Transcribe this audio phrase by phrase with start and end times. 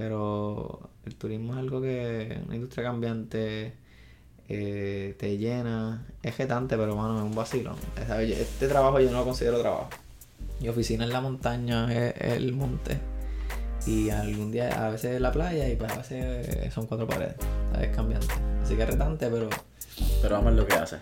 [0.00, 3.74] pero el turismo es algo que, una industria cambiante,
[4.48, 7.76] eh, te llena, es jetante, pero bueno, es un vacilo.
[8.18, 9.90] Este trabajo yo no lo considero trabajo.
[10.58, 12.98] Mi oficina en la montaña es, el monte.
[13.86, 17.36] Y algún día, a veces la playa y pues a veces son cuatro paredes.
[17.78, 18.32] Es cambiante.
[18.62, 19.50] Así que es retante, pero...
[20.22, 20.96] Pero vamos a lo que hace.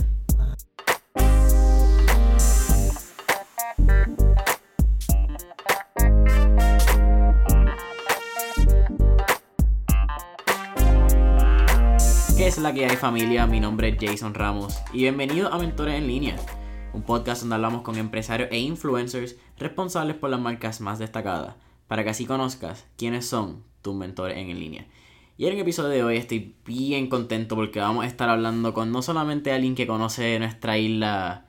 [12.48, 13.46] Es la que hay familia?
[13.46, 16.34] Mi nombre es Jason Ramos y bienvenido a Mentores en Línea,
[16.94, 21.56] un podcast donde hablamos con empresarios e influencers responsables por las marcas más destacadas,
[21.88, 24.86] para que así conozcas quiénes son tus mentores en línea.
[25.36, 28.92] Y en el episodio de hoy estoy bien contento porque vamos a estar hablando con
[28.92, 31.44] no solamente alguien que conoce nuestra isla,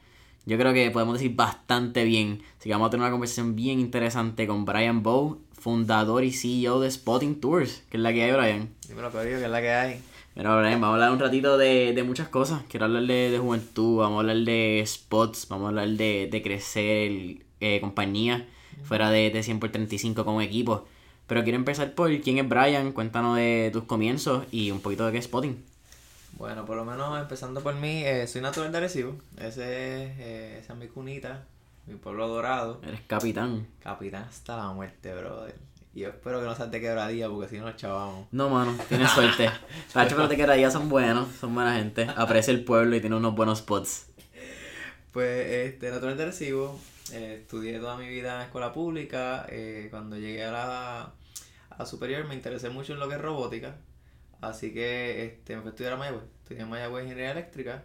[0.45, 3.79] yo creo que podemos decir bastante bien, así que vamos a tener una conversación bien
[3.79, 8.31] interesante con Brian Bow, fundador y CEO de Spotting Tours, que es la que hay,
[8.33, 8.69] Brian.
[8.89, 10.01] Dímelo, que es la que hay.
[10.39, 12.63] Pero vamos a hablar un ratito de, muchas cosas.
[12.69, 17.81] Quiero hablar de, juventud, vamos a hablar de spots, vamos a hablar de, crecer eh,
[17.81, 18.47] compañía
[18.83, 20.87] fuera de, de 100 por 35 como equipo.
[21.27, 25.11] Pero quiero empezar por quién es Brian, cuéntanos de tus comienzos y un poquito de
[25.11, 25.61] qué es spotting.
[26.37, 29.17] Bueno, por lo menos empezando por mí, eh, soy natural de Arecibo.
[29.41, 31.43] Ese, eh, esa es mi cunita,
[31.85, 32.79] mi pueblo dorado.
[32.87, 33.67] Eres capitán.
[33.83, 35.68] Capitán hasta la muerte, brother.
[35.93, 38.27] Y yo espero que no seas de quebradilla porque si no nos chavamos.
[38.31, 39.49] No, mano, tienes suerte.
[39.95, 42.07] Los de quebradilla son buenos, son buena gente.
[42.15, 44.07] Aprecia el pueblo y tiene unos buenos spots.
[45.11, 46.79] Pues, este, natural de Recibo.
[47.11, 49.47] Eh, estudié toda mi vida en escuela pública.
[49.49, 51.13] Eh, cuando llegué a la,
[51.69, 53.75] a superior me interesé mucho en lo que es robótica.
[54.41, 56.23] Así que este, me fui a estudiar a Mayagüez.
[56.43, 57.83] Estudié en Mayagüez Ingeniería Eléctrica.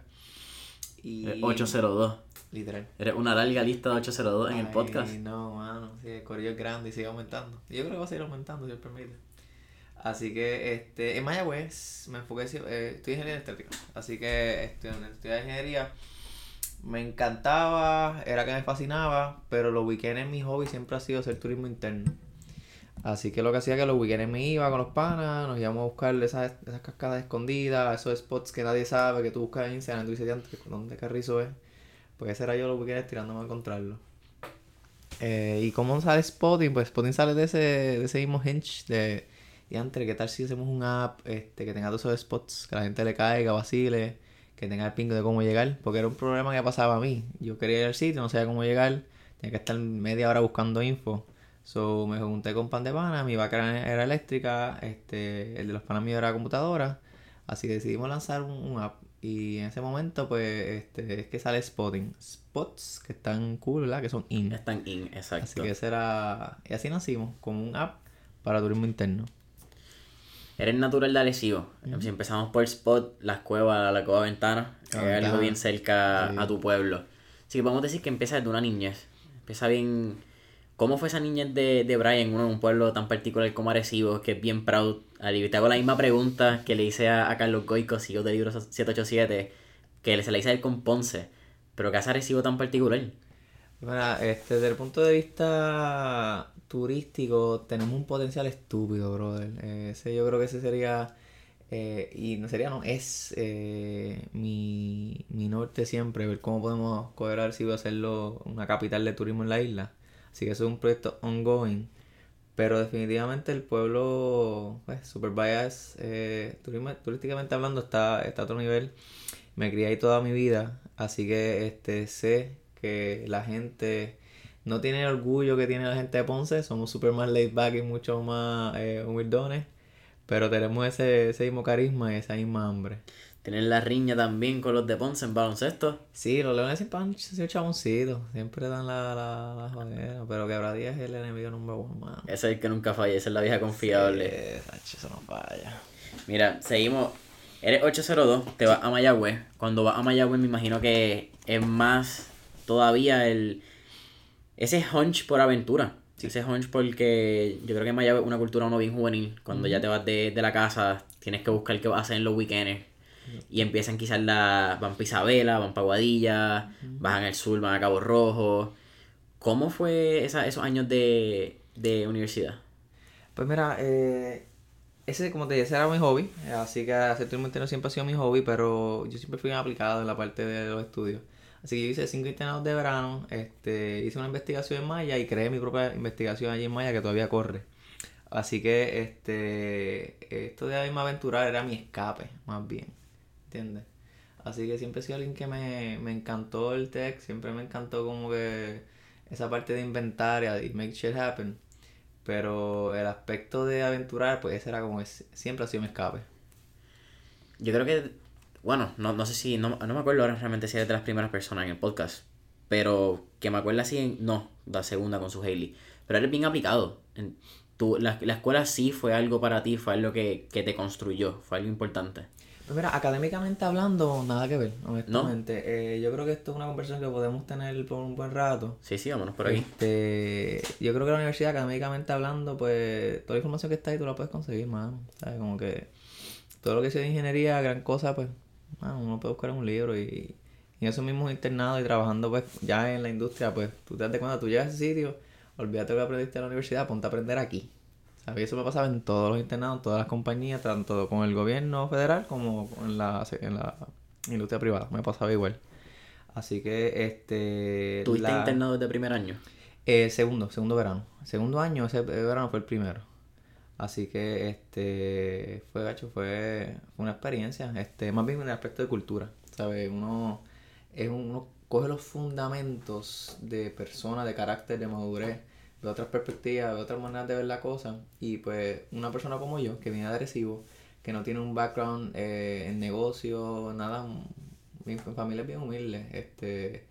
[1.05, 1.39] Y...
[1.43, 2.17] 802.
[2.51, 2.87] Literal.
[2.97, 5.13] Eres una larga lista de 802 en el podcast.
[5.13, 5.91] No, mano.
[6.01, 7.61] Sí, el es grande y sigue aumentando.
[7.69, 9.15] Yo creo que va a seguir aumentando, si Dios permite.
[9.97, 13.69] Así que este, en Mayagüez me enfoqué, eh, estudié ingeniería eléctrica.
[13.93, 15.91] Así que estudié, estudié ingeniería.
[16.83, 21.19] Me encantaba, era que me fascinaba, pero los weekends en mi hobby siempre ha sido
[21.19, 22.11] hacer turismo interno.
[23.05, 25.81] Así que lo que hacía que los weekends me iba con los panas, nos íbamos
[25.81, 29.75] a buscar esas, esas cascadas escondidas, esos spots que nadie sabe, que tú buscas en
[29.75, 31.49] Instagram y tú dices, ¿dónde Carrizo es?
[32.17, 33.99] Pues ese era yo lo que quería tirándome a encontrarlo.
[35.19, 36.73] Eh, ¿Y cómo sale Spotting?
[36.73, 39.27] Pues Spotting sale de ese, de ese mismo hinge de...
[39.69, 42.65] Y antes, ¿qué tal si hacemos un app este, que tenga todos esos spots?
[42.67, 44.17] Que la gente le caiga, vacile,
[44.55, 45.77] que tenga el ping de cómo llegar.
[45.83, 47.23] Porque era un problema que pasaba a mí.
[47.39, 49.03] Yo quería ir al sitio, no sabía cómo llegar.
[49.39, 51.23] Tenía que estar media hora buscando info.
[51.65, 55.81] So me junté con pan de pana, mi vaca era eléctrica, este, el de los
[55.81, 57.01] panas míos era computadora.
[57.47, 58.95] Así que decidimos lanzar un, un app
[59.25, 62.13] y en ese momento, pues, este, es que sale Spotting.
[62.21, 63.99] Spots que están cool, ¿verdad?
[63.99, 64.51] Que son in.
[64.51, 65.45] Están in, exacto.
[65.45, 66.59] Así que ese era...
[66.69, 68.01] Y así nacimos, como un app
[68.43, 69.25] para turismo interno.
[70.59, 71.71] Eres natural de Arecibo.
[71.99, 76.59] Si empezamos por Spot, las cuevas, la cueva ventana, es algo bien cerca a tu
[76.59, 77.03] pueblo.
[77.47, 79.07] Así que podemos decir que empieza desde una niñez.
[79.39, 80.19] Empieza bien
[80.75, 84.33] ¿Cómo fue esa niñez de, de Brian en un pueblo tan particular como Arecibo, que
[84.33, 85.03] es bien proud?
[85.19, 89.51] Te hago la misma pregunta que le hice a, Carlos Goico, CEO de Libro 787,
[90.01, 91.29] que se la hice a él con Ponce,
[91.75, 93.01] pero ¿qué hace Arecibo tan particular?
[93.81, 99.51] Bueno, este, desde el punto de vista turístico, tenemos un potencial estúpido, brother.
[99.63, 101.15] Eh, ese, yo creo que ese sería,
[101.71, 107.39] eh, y no sería, no, es eh, mi, mi norte siempre, ver cómo podemos coger
[107.39, 109.93] Arecibo y hacerlo una capital de turismo en la isla.
[110.35, 111.87] Así que eso es un proyecto ongoing.
[112.55, 116.59] Pero definitivamente el pueblo, pues, Super Bias, eh,
[117.03, 118.91] turísticamente hablando, está, está a otro nivel.
[119.55, 124.17] Me crié ahí toda mi vida, así que este sé que la gente
[124.65, 127.75] no tiene el orgullo que tiene la gente de Ponce, somos super más laid back
[127.75, 129.65] y mucho más eh, humildones,
[130.25, 132.99] pero tenemos ese, ese mismo carisma y esa misma hambre.
[133.45, 135.99] Tienen la riña también con los de Ponce en baloncesto.
[136.13, 138.19] Sí, los leones siempre han sido chaboncitos.
[138.33, 142.23] Siempre dan la, la, la Pero Quebradía es el enemigo número uno, mano.
[142.25, 143.13] Ese es el que nunca falla.
[143.13, 144.61] Esa es la vieja confiable.
[144.83, 145.79] Sí, eso no falla.
[146.25, 147.11] Mira, seguimos.
[147.61, 149.39] Eres 802, te vas a Mayagüez.
[149.57, 152.31] Cuando vas a Mayagüez me imagino que es más
[152.65, 153.61] todavía el...
[154.57, 155.93] Ese hunch por aventura.
[156.17, 156.25] Sí.
[156.27, 159.39] Ese hunch porque yo creo que en Mayagüez es una cultura uno bien juvenil.
[159.43, 162.17] Cuando ya te vas de, de la casa, tienes que buscar qué vas a hacer
[162.17, 162.94] en los weekends
[163.49, 164.77] y empiezan quizás la.
[164.81, 168.73] van para Isabela, van para Guadilla, bajan al sur, van a Cabo Rojo.
[169.39, 172.55] ¿Cómo fue esa, esos años de, de universidad?
[173.35, 174.47] Pues mira, eh,
[175.05, 176.29] ese, como te dije, ese era mi hobby.
[176.55, 180.01] Así que hacer turismo interno siempre ha sido mi hobby, pero yo siempre fui aplicado
[180.01, 181.21] en la parte de los estudios.
[181.63, 185.25] Así que yo hice cinco internados de verano, este, hice una investigación en Maya y
[185.27, 187.63] creé mi propia investigación allí en Maya que todavía corre.
[188.29, 192.87] Así que este esto de irme a aventurar era mi escape, más bien.
[193.55, 193.85] ¿Entiendes?
[194.43, 198.05] Así que siempre he sido alguien que me, me encantó el tech, siempre me encantó
[198.05, 198.83] como que
[199.31, 201.57] esa parte de inventar y make shit happen.
[202.25, 206.21] Pero el aspecto de aventurar, pues ese era como, es- siempre ha sido mi escape.
[207.59, 208.11] Yo creo que,
[208.63, 211.03] bueno, no, no sé si, no, no me acuerdo ahora realmente si eres de las
[211.03, 212.25] primeras personas en el podcast,
[212.67, 215.75] pero que me acuerdo así, no, la segunda con su Hailey,
[216.07, 217.01] pero eres bien aplicado.
[217.15, 217.37] En,
[217.77, 221.39] tu, la, la escuela sí fue algo para ti, fue algo que, que te construyó,
[221.41, 222.27] fue algo importante.
[222.65, 225.95] Pues mira, académicamente hablando, nada que ver, honestamente.
[225.95, 228.77] Eh, yo creo que esto es una conversación que podemos tener por un buen rato.
[228.81, 229.57] Sí, sí, vámonos por aquí.
[229.57, 233.99] Este, yo creo que la universidad, académicamente hablando, pues toda la información que está ahí
[233.99, 234.99] tú la puedes conseguir, mano.
[235.19, 235.37] ¿Sabes?
[235.37, 235.89] Como que
[236.61, 238.29] todo lo que sea de ingeniería, gran cosa, pues,
[238.79, 240.35] mano, uno puede buscar en un libro y,
[240.79, 244.09] y en esos mismos internados y trabajando, pues, ya en la industria, pues, tú te
[244.09, 245.17] das cuenta, tú llegas a ese sitio,
[245.57, 247.69] olvídate de lo que aprendiste en la universidad, ponte a aprender aquí.
[248.25, 248.41] ¿Sabes?
[248.41, 251.33] Y eso me pasaba en todos los internados, en todas las compañías, tanto con el
[251.33, 253.75] gobierno federal como en la, en la
[254.29, 254.87] industria privada.
[254.91, 255.59] Me pasaba igual.
[256.33, 258.03] Así que, este...
[258.05, 259.35] ¿Tuviste la- internado desde primer año?
[259.85, 261.05] eh, segundo, segundo verano.
[261.23, 263.01] Segundo año, ese verano fue el primero.
[263.77, 268.81] Así que este fue gacho, fue, fue una experiencia, este, más bien en el aspecto
[268.81, 269.89] de cultura, ¿sabes?
[269.91, 270.41] Uno
[270.95, 275.39] es uno coge los fundamentos de persona, de carácter, de madurez,
[275.85, 279.59] de otras perspectivas, de otras maneras de ver la cosa, y pues una persona como
[279.59, 280.65] yo, que viene agresivo,
[281.01, 284.05] que no tiene un background eh, en negocio, nada,
[284.85, 286.85] mi familia es bien humilde, este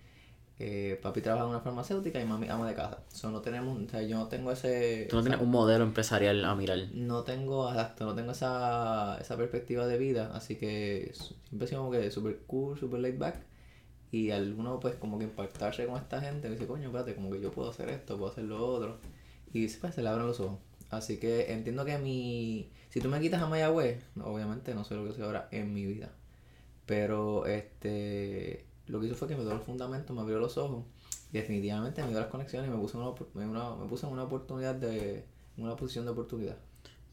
[0.61, 3.00] eh, papi trabaja en una farmacéutica y mami ama de casa.
[3.08, 5.06] So, no tenemos, o sea, yo no tengo ese...
[5.11, 6.79] Tú no tienes un modelo empresarial a mirar.
[6.93, 11.12] No tengo, exacto, no tengo esa, esa perspectiva de vida, así que
[11.49, 13.54] siempre sido como que super cool, super laid back.
[14.14, 17.50] Y alguno pues como que impactarse con esta gente, dice, coño, espérate, como que yo
[17.50, 18.99] puedo hacer esto, puedo hacer lo otro.
[19.52, 20.58] Y pues, se le abren los ojos.
[20.90, 22.70] Así que entiendo que mi...
[22.90, 25.84] Si tú me quitas a Mayagüez, obviamente no sé lo que soy ahora en mi
[25.84, 26.12] vida.
[26.87, 30.84] Pero este lo que hizo fue que me dio los fundamentos, me abrió los ojos
[31.32, 34.25] y definitivamente me dio las conexiones y me puso una, una- me puse en una
[34.25, 35.25] oportunidad de
[35.56, 36.56] una posición de oportunidad.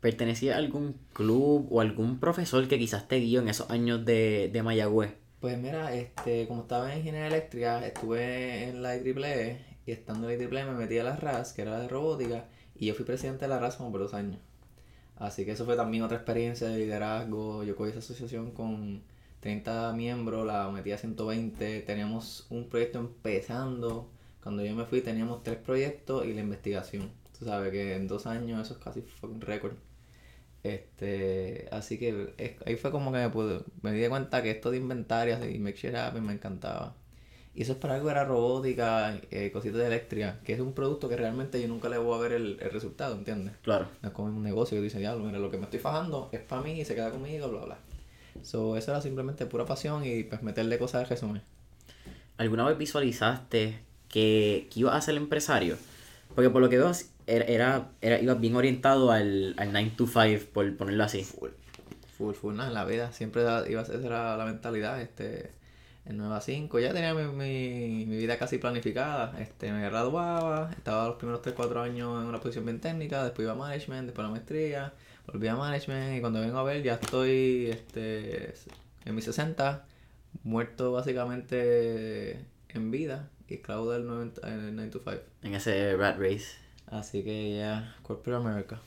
[0.01, 4.50] ¿Pertenecía a algún club o algún profesor que quizás te guió en esos años de,
[4.51, 5.13] de Mayagüez?
[5.42, 9.58] Pues mira, este, como estaba en ingeniería eléctrica, estuve en la IEEE
[9.88, 12.46] y estando en la IEEE me metí a la RAS, que era la de robótica,
[12.76, 14.40] y yo fui presidente de la RAS como por dos años.
[15.16, 17.64] Así que eso fue también otra experiencia de liderazgo.
[17.64, 19.04] Yo cogí esa asociación con
[19.40, 24.12] 30 miembros, la metí a 120, teníamos un proyecto empezando.
[24.44, 27.12] Cuando yo me fui teníamos tres proyectos y la investigación.
[27.38, 29.74] Tú sabes que en dos años eso es casi fucking récord.
[30.63, 34.72] Este, así que es- ahí fue como que me, pude, me di cuenta que esto
[34.72, 36.96] de inventarios y make shit happen me encantaba.
[37.54, 40.72] Y eso es para algo que era robótica, eh, cositas de eléctrica, que es un
[40.74, 43.56] producto que realmente yo nunca le voy a ver el, el resultado, ¿entiendes?
[43.62, 43.88] Claro.
[44.02, 46.40] No es como un negocio que dice, diablo, mira, lo que me estoy fajando es
[46.40, 47.78] para mí y se queda conmigo, bla, bla.
[48.44, 51.42] So, eso era simplemente pura pasión y pues meterle cosas al resumen.
[52.38, 55.75] ¿Alguna vez visualizaste que, que ibas a ser empresario?
[56.36, 56.92] Porque por lo que veo,
[57.28, 61.24] era, era, ibas bien orientado al, al 9 to 5, por ponerlo así.
[61.24, 61.50] Full,
[62.18, 63.12] full, full, nada, en la vida.
[63.12, 65.51] Siempre iba a ser, la mentalidad, este,
[66.06, 70.72] en 9 a 5, ya tenía mi, mi, mi vida casi planificada, este, me graduaba,
[70.75, 74.06] estaba los primeros 3, 4 años en una posición bien técnica, después iba a management,
[74.07, 74.94] después a la maestría,
[75.27, 78.53] volví a management y cuando vengo a ver ya estoy, este,
[79.06, 79.86] en mis 60,
[80.44, 85.22] muerto básicamente en vida y esclavo del 9, el 9 to 5.
[85.43, 86.55] En ese rat race.
[86.88, 88.81] Así que ya, Corporate America.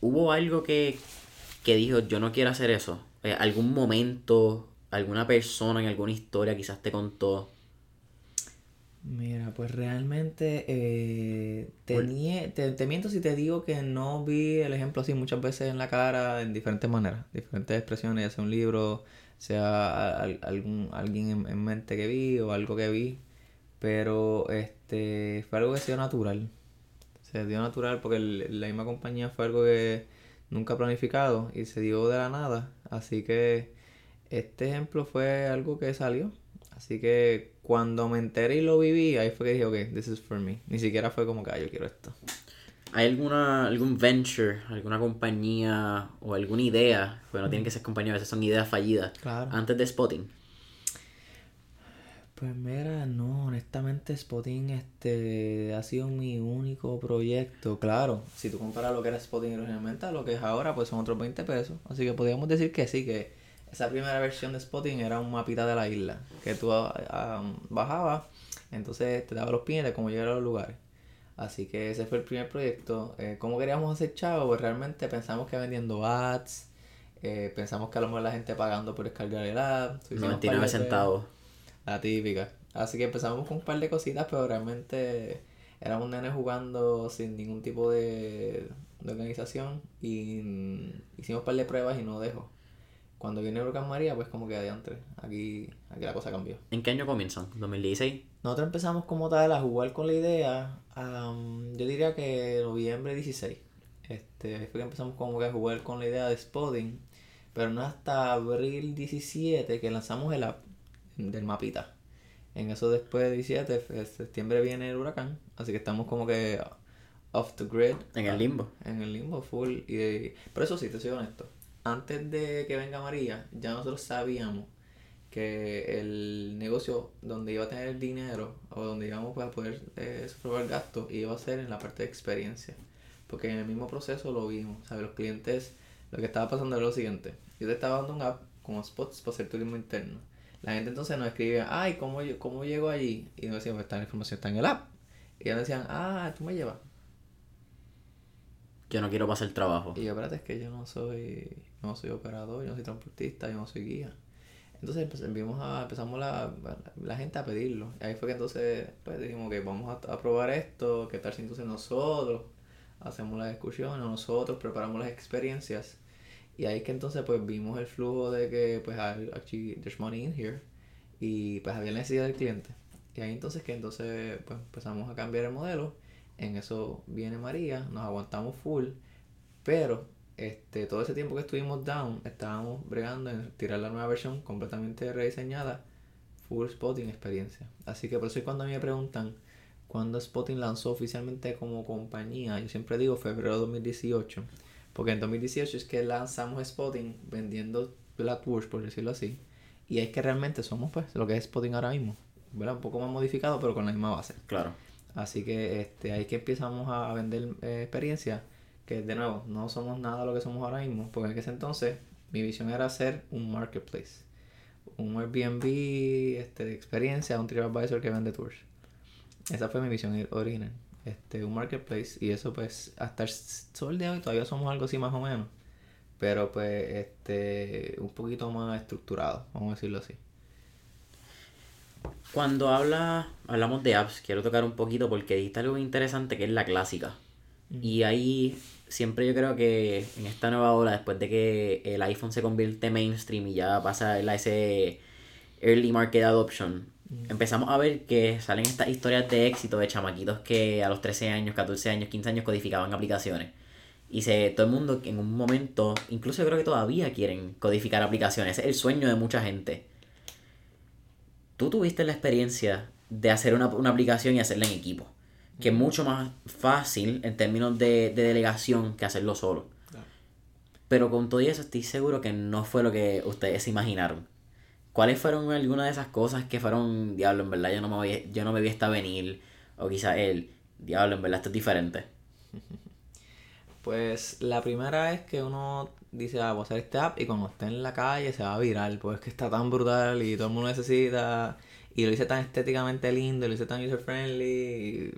[0.00, 0.98] ¿Hubo algo que,
[1.64, 3.00] que dijo, yo no quiero hacer eso?
[3.22, 7.50] Eh, ¿Algún momento, alguna persona en alguna historia quizás te contó?
[9.04, 14.56] Mira, pues realmente eh, te, nie- te, te miento si te digo que no vi
[14.58, 18.42] el ejemplo así muchas veces en la cara en diferentes maneras, diferentes expresiones, ya sea
[18.42, 19.04] un libro,
[19.38, 23.18] sea al- algún alguien en, en mente que vi o algo que vi,
[23.78, 26.48] pero este fue algo que se dio natural,
[27.22, 30.06] se dio natural porque el- la misma compañía fue algo que
[30.50, 33.72] nunca planificado y se dio de la nada, así que
[34.30, 36.32] este ejemplo fue algo que salió.
[36.76, 40.20] Así que cuando me enteré y lo viví, ahí fue que dije, ok, this is
[40.20, 40.60] for me.
[40.66, 42.12] Ni siquiera fue como que, ah, yo quiero esto.
[42.92, 47.22] ¿Hay alguna, algún venture, alguna compañía o alguna idea?
[47.30, 49.16] Porque no tienen que ser compañía, a veces son ideas fallidas.
[49.20, 49.48] Claro.
[49.52, 50.28] Antes de Spotting.
[52.36, 57.78] Pues mira, no, honestamente Spotting este ha sido mi único proyecto.
[57.78, 60.90] Claro, si tú comparas lo que era Spotting originalmente a lo que es ahora, pues
[60.90, 61.78] son otros 20 pesos.
[61.88, 63.32] Así que podríamos decir que sí, que
[63.72, 66.18] esa primera versión de Spotting era un mapita de la isla.
[66.44, 68.24] Que tú ah, bajabas,
[68.70, 70.76] entonces te daba los pines de cómo llegar a los lugares.
[71.38, 73.14] Así que ese fue el primer proyecto.
[73.16, 74.46] Eh, ¿Cómo queríamos hacer chavo?
[74.48, 76.68] Pues realmente pensamos que vendiendo ads,
[77.22, 80.02] eh, pensamos que a lo mejor la gente pagando por descargar el app.
[80.10, 81.35] 99 centavos.
[81.86, 82.52] La típica.
[82.74, 85.40] Así que empezamos con un par de cositas, pero realmente
[85.80, 88.68] éramos nenes jugando sin ningún tipo de,
[89.00, 90.42] de organización y
[91.16, 92.50] hicimos un par de pruebas y no dejó.
[93.18, 96.58] Cuando viene Huracán María, pues como que adiante, aquí, aquí la cosa cambió.
[96.70, 97.50] ¿En qué año comienzan?
[97.52, 98.24] ¿2016?
[98.42, 103.58] Nosotros empezamos como tal a jugar con la idea, yo diría que noviembre 16.
[104.08, 107.00] Este, fue que empezamos como que a jugar con la idea de spotting,
[107.54, 110.65] pero no hasta abril 17 que lanzamos el app
[111.16, 111.94] del mapita.
[112.54, 116.58] En eso después de 17, septiembre viene el huracán, así que estamos como que
[117.32, 117.96] off the grid.
[118.14, 118.70] En el limbo.
[118.84, 119.80] En el limbo full.
[119.86, 121.48] Y Pero eso sí, te soy honesto.
[121.84, 124.66] Antes de que venga María, ya nosotros sabíamos
[125.30, 130.26] que el negocio donde iba a tener el dinero o donde íbamos a poder eh,
[130.42, 132.74] el gasto iba a ser en la parte de experiencia.
[133.26, 134.78] Porque en el mismo proceso lo vimos.
[134.88, 135.02] ¿sabes?
[135.02, 135.74] Los clientes,
[136.10, 137.34] lo que estaba pasando era lo siguiente.
[137.60, 140.20] Yo te estaba dando un app como spots para hacer turismo interno
[140.62, 143.30] la gente entonces nos escribe, ay, ¿cómo, cómo llego allí?
[143.36, 144.88] Y nos decíamos, esta información está en el app.
[145.38, 146.76] Y ellos decían, ah, tú me llevas.
[148.90, 149.94] Yo no quiero pasar el trabajo.
[149.96, 153.48] Y yo, espérate, es que yo no soy, no soy operador, yo no soy transportista,
[153.48, 154.16] yo no soy guía.
[154.80, 156.54] Entonces empezamos a, empezamos la,
[156.96, 157.92] la, gente a pedirlo.
[158.00, 161.32] Y ahí fue que entonces pues, dijimos que vamos a, a, probar esto, qué tal
[161.32, 162.42] si entonces nosotros
[163.00, 165.98] hacemos las discusiones, nosotros preparamos las experiencias
[166.58, 170.34] y ahí que entonces pues vimos el flujo de que pues actually there's money in
[170.34, 170.60] here
[171.20, 172.70] y pues había necesidad del cliente.
[173.14, 175.94] Y ahí entonces que entonces pues empezamos a cambiar el modelo.
[176.38, 178.88] En eso viene María, nos aguantamos full,
[179.64, 184.42] pero este todo ese tiempo que estuvimos down estábamos bregando en tirar la nueva versión
[184.42, 185.84] completamente rediseñada,
[186.48, 187.68] full spotting experiencia.
[187.86, 189.34] Así que por eso cuando a mí me preguntan
[189.88, 194.44] cuándo Spotting lanzó oficialmente como compañía, yo siempre digo febrero de 2018
[194.96, 199.38] porque en 2018 es que lanzamos Spotting vendiendo Blackbush, por decirlo así.
[199.90, 202.16] Y es que realmente somos pues lo que es Spotting ahora mismo.
[202.54, 202.76] ¿verdad?
[202.76, 204.34] Un poco más modificado, pero con la misma base.
[204.46, 204.72] Claro.
[205.14, 208.42] Así que este, ahí que empezamos a vender eh, experiencia.
[208.86, 211.10] Que de nuevo, no somos nada lo que somos ahora mismo.
[211.12, 211.98] Porque en ese entonces
[212.32, 214.22] mi visión era hacer un marketplace.
[214.96, 218.56] Un Airbnb este, de experiencia, un TripAdvisor que vende tours.
[219.52, 220.72] Esa fue mi visión original
[221.06, 224.98] este, un marketplace y eso pues hasta el sol de hoy todavía somos algo así
[224.98, 225.46] más o menos,
[226.18, 230.14] pero pues este, un poquito más estructurado, vamos a decirlo así.
[232.32, 236.50] Cuando habla, hablamos de apps, quiero tocar un poquito porque dijiste algo interesante que es
[236.50, 237.14] la clásica.
[237.70, 238.58] Y ahí
[238.88, 242.90] siempre yo creo que en esta nueva hora, después de que el iPhone se convierte
[242.90, 245.00] mainstream y ya pasa a ese
[245.60, 246.86] early market adoption,
[247.28, 251.30] empezamos a ver que salen estas historias de éxito de chamaquitos que a los 13
[251.30, 253.50] años, 14 años, 15 años codificaban aplicaciones.
[254.08, 258.02] Y se, todo el mundo en un momento, incluso yo creo que todavía quieren codificar
[258.02, 258.58] aplicaciones.
[258.58, 259.86] Es el sueño de mucha gente.
[261.56, 265.06] Tú tuviste la experiencia de hacer una, aplicación y hacerla en equipo.
[265.60, 269.68] Que es mucho más fácil en términos de, de delegación que hacerlo solo.
[270.88, 274.28] Pero con todo eso estoy seguro que no fue lo que ustedes se imaginaron.
[274.96, 278.30] ¿Cuáles fueron algunas de esas cosas que fueron, diablo, en verdad yo no me, voy,
[278.32, 279.42] yo no me vi esta venir?
[279.76, 282.04] O quizá él, diablo, en verdad esto es diferente.
[283.82, 287.46] Pues la primera es que uno dice, ah, voy a hacer este app y cuando
[287.46, 290.34] esté en la calle se va a virar, pues es que está tan brutal y
[290.36, 291.58] todo el mundo necesita.
[291.94, 295.14] Y lo hice tan estéticamente lindo, lo hice tan user friendly.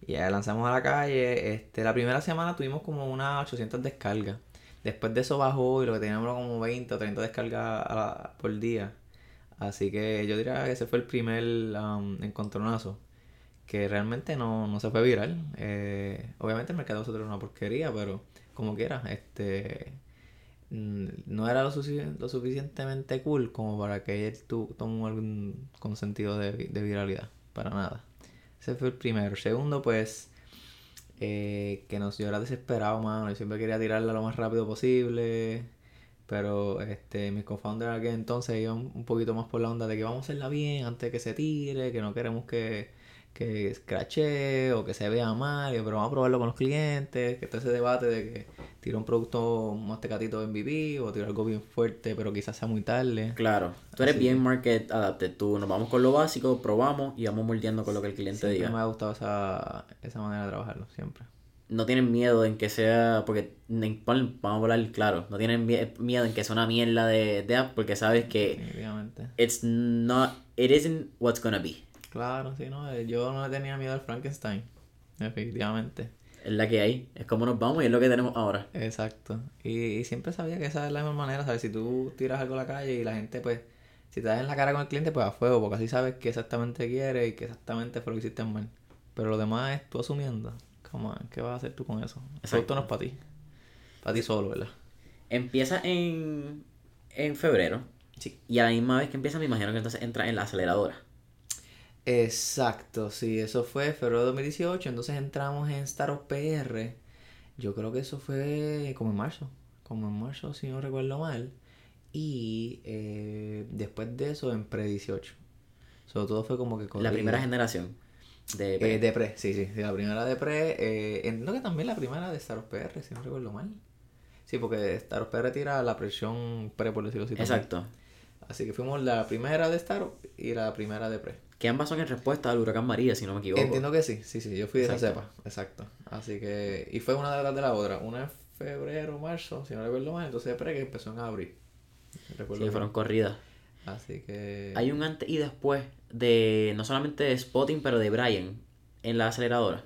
[0.00, 1.54] Y, ya lanzamos a la calle.
[1.54, 4.38] Este, la primera semana tuvimos como unas 800 descargas.
[4.84, 8.94] Después de eso bajó y lo que teníamos como 20 o 30 descargas por día.
[9.58, 11.44] Así que yo diría que ese fue el primer
[11.76, 12.98] um, encontronazo.
[13.66, 15.38] Que realmente no, se fue viral.
[15.56, 18.22] Eh, obviamente el mercado de nosotros era una porquería, pero
[18.54, 19.92] como quiera, este
[20.70, 24.38] mm, no era lo, suficientemente cool como para que él
[24.76, 27.30] tomó algún consentido de viralidad.
[27.52, 28.04] Para nada.
[28.60, 29.36] Ese fue el primero.
[29.36, 30.30] Segundo, pues
[31.24, 33.28] eh, que nos, yo era desesperado, mano.
[33.28, 35.64] Yo siempre quería tirarla lo más rápido posible.
[36.26, 40.04] Pero este, mis co-founders aquel entonces iban un poquito más por la onda de que
[40.04, 42.90] vamos a hacerla bien antes de que se tire, que no queremos que,
[43.34, 47.44] que escrache o que se vea mal, pero vamos a probarlo con los clientes, que
[47.44, 48.46] está ese debate de que
[48.82, 52.66] tira un producto más tecatito en MVP o tira algo bien fuerte, pero quizás sea
[52.66, 53.32] muy tarde.
[53.36, 57.46] Claro, tú eres bien market adapted, tú nos vamos con lo básico, probamos y vamos
[57.46, 58.70] moldeando con lo que el cliente siempre diga.
[58.70, 61.24] me ha gustado esa, esa manera de trabajarlo, siempre.
[61.68, 66.34] No tienen miedo en que sea, porque vamos a hablar claro, no tienen miedo en
[66.34, 68.84] que sea una mierda de, de app porque sabes que
[69.38, 71.76] it's not, it isn't what's gonna be.
[72.10, 74.64] Claro, sí, no, yo no tenía miedo al Frankenstein.
[75.20, 76.10] definitivamente.
[76.44, 78.66] Es la que hay, es como nos vamos y es lo que tenemos ahora.
[78.74, 79.40] Exacto.
[79.62, 81.60] Y, y siempre sabía que esa es la misma manera, ¿sabes?
[81.62, 83.60] Si tú tiras algo a la calle y la gente, pues,
[84.10, 86.16] si te das en la cara con el cliente, pues a fuego, porque así sabes
[86.16, 88.68] qué exactamente quiere y qué exactamente fue lo que hiciste mal.
[89.14, 90.52] Pero lo demás es tú asumiendo.
[90.90, 92.20] Come on, ¿qué vas a hacer tú con eso?
[92.42, 92.56] Ese Exacto.
[92.56, 93.14] auto no es para ti.
[94.02, 94.68] Para ti solo, ¿verdad?
[95.30, 96.64] Empieza en,
[97.10, 97.82] en febrero.
[98.18, 98.38] Sí.
[98.48, 100.96] Y a la misma vez que empieza, me imagino que entonces entra en la aceleradora.
[102.04, 106.96] Exacto, sí, eso fue febrero de 2018, entonces entramos en Startup PR,
[107.58, 109.48] yo creo que eso fue como en marzo,
[109.84, 111.52] como en marzo si no recuerdo mal,
[112.12, 115.34] y eh, después de eso en Pre 18,
[116.06, 117.96] sobre todo fue como que La primera generación
[118.56, 118.76] de...
[118.76, 121.94] Eh, de Pre, sí, sí, sí, la primera de Pre, eh, entiendo que también la
[121.94, 123.70] primera de Startup PR, si no recuerdo mal,
[124.44, 127.36] sí, porque Startup PR tira la presión Pre, por decirlo así.
[127.36, 127.60] también.
[127.60, 127.86] Exacto.
[128.48, 131.51] Así que fuimos la primera de Startup y la primera de Pre.
[131.62, 133.62] Que ambas son en respuesta al huracán María, si no me equivoco.
[133.62, 135.20] Entiendo que sí, sí, sí, yo fui de esa Exacto.
[135.20, 135.86] cepa, exacto.
[136.06, 139.84] Así que, y fue una detrás de la otra, una en febrero, marzo, si no
[139.84, 141.54] recuerdo mal, entonces pre que empezó en abril.
[142.36, 143.36] Recuerdo Sí, fueron corridas.
[143.86, 144.72] Así que...
[144.74, 148.60] Hay un antes y después de, no solamente de Spotting, pero de Brian
[149.04, 149.84] en la aceleradora.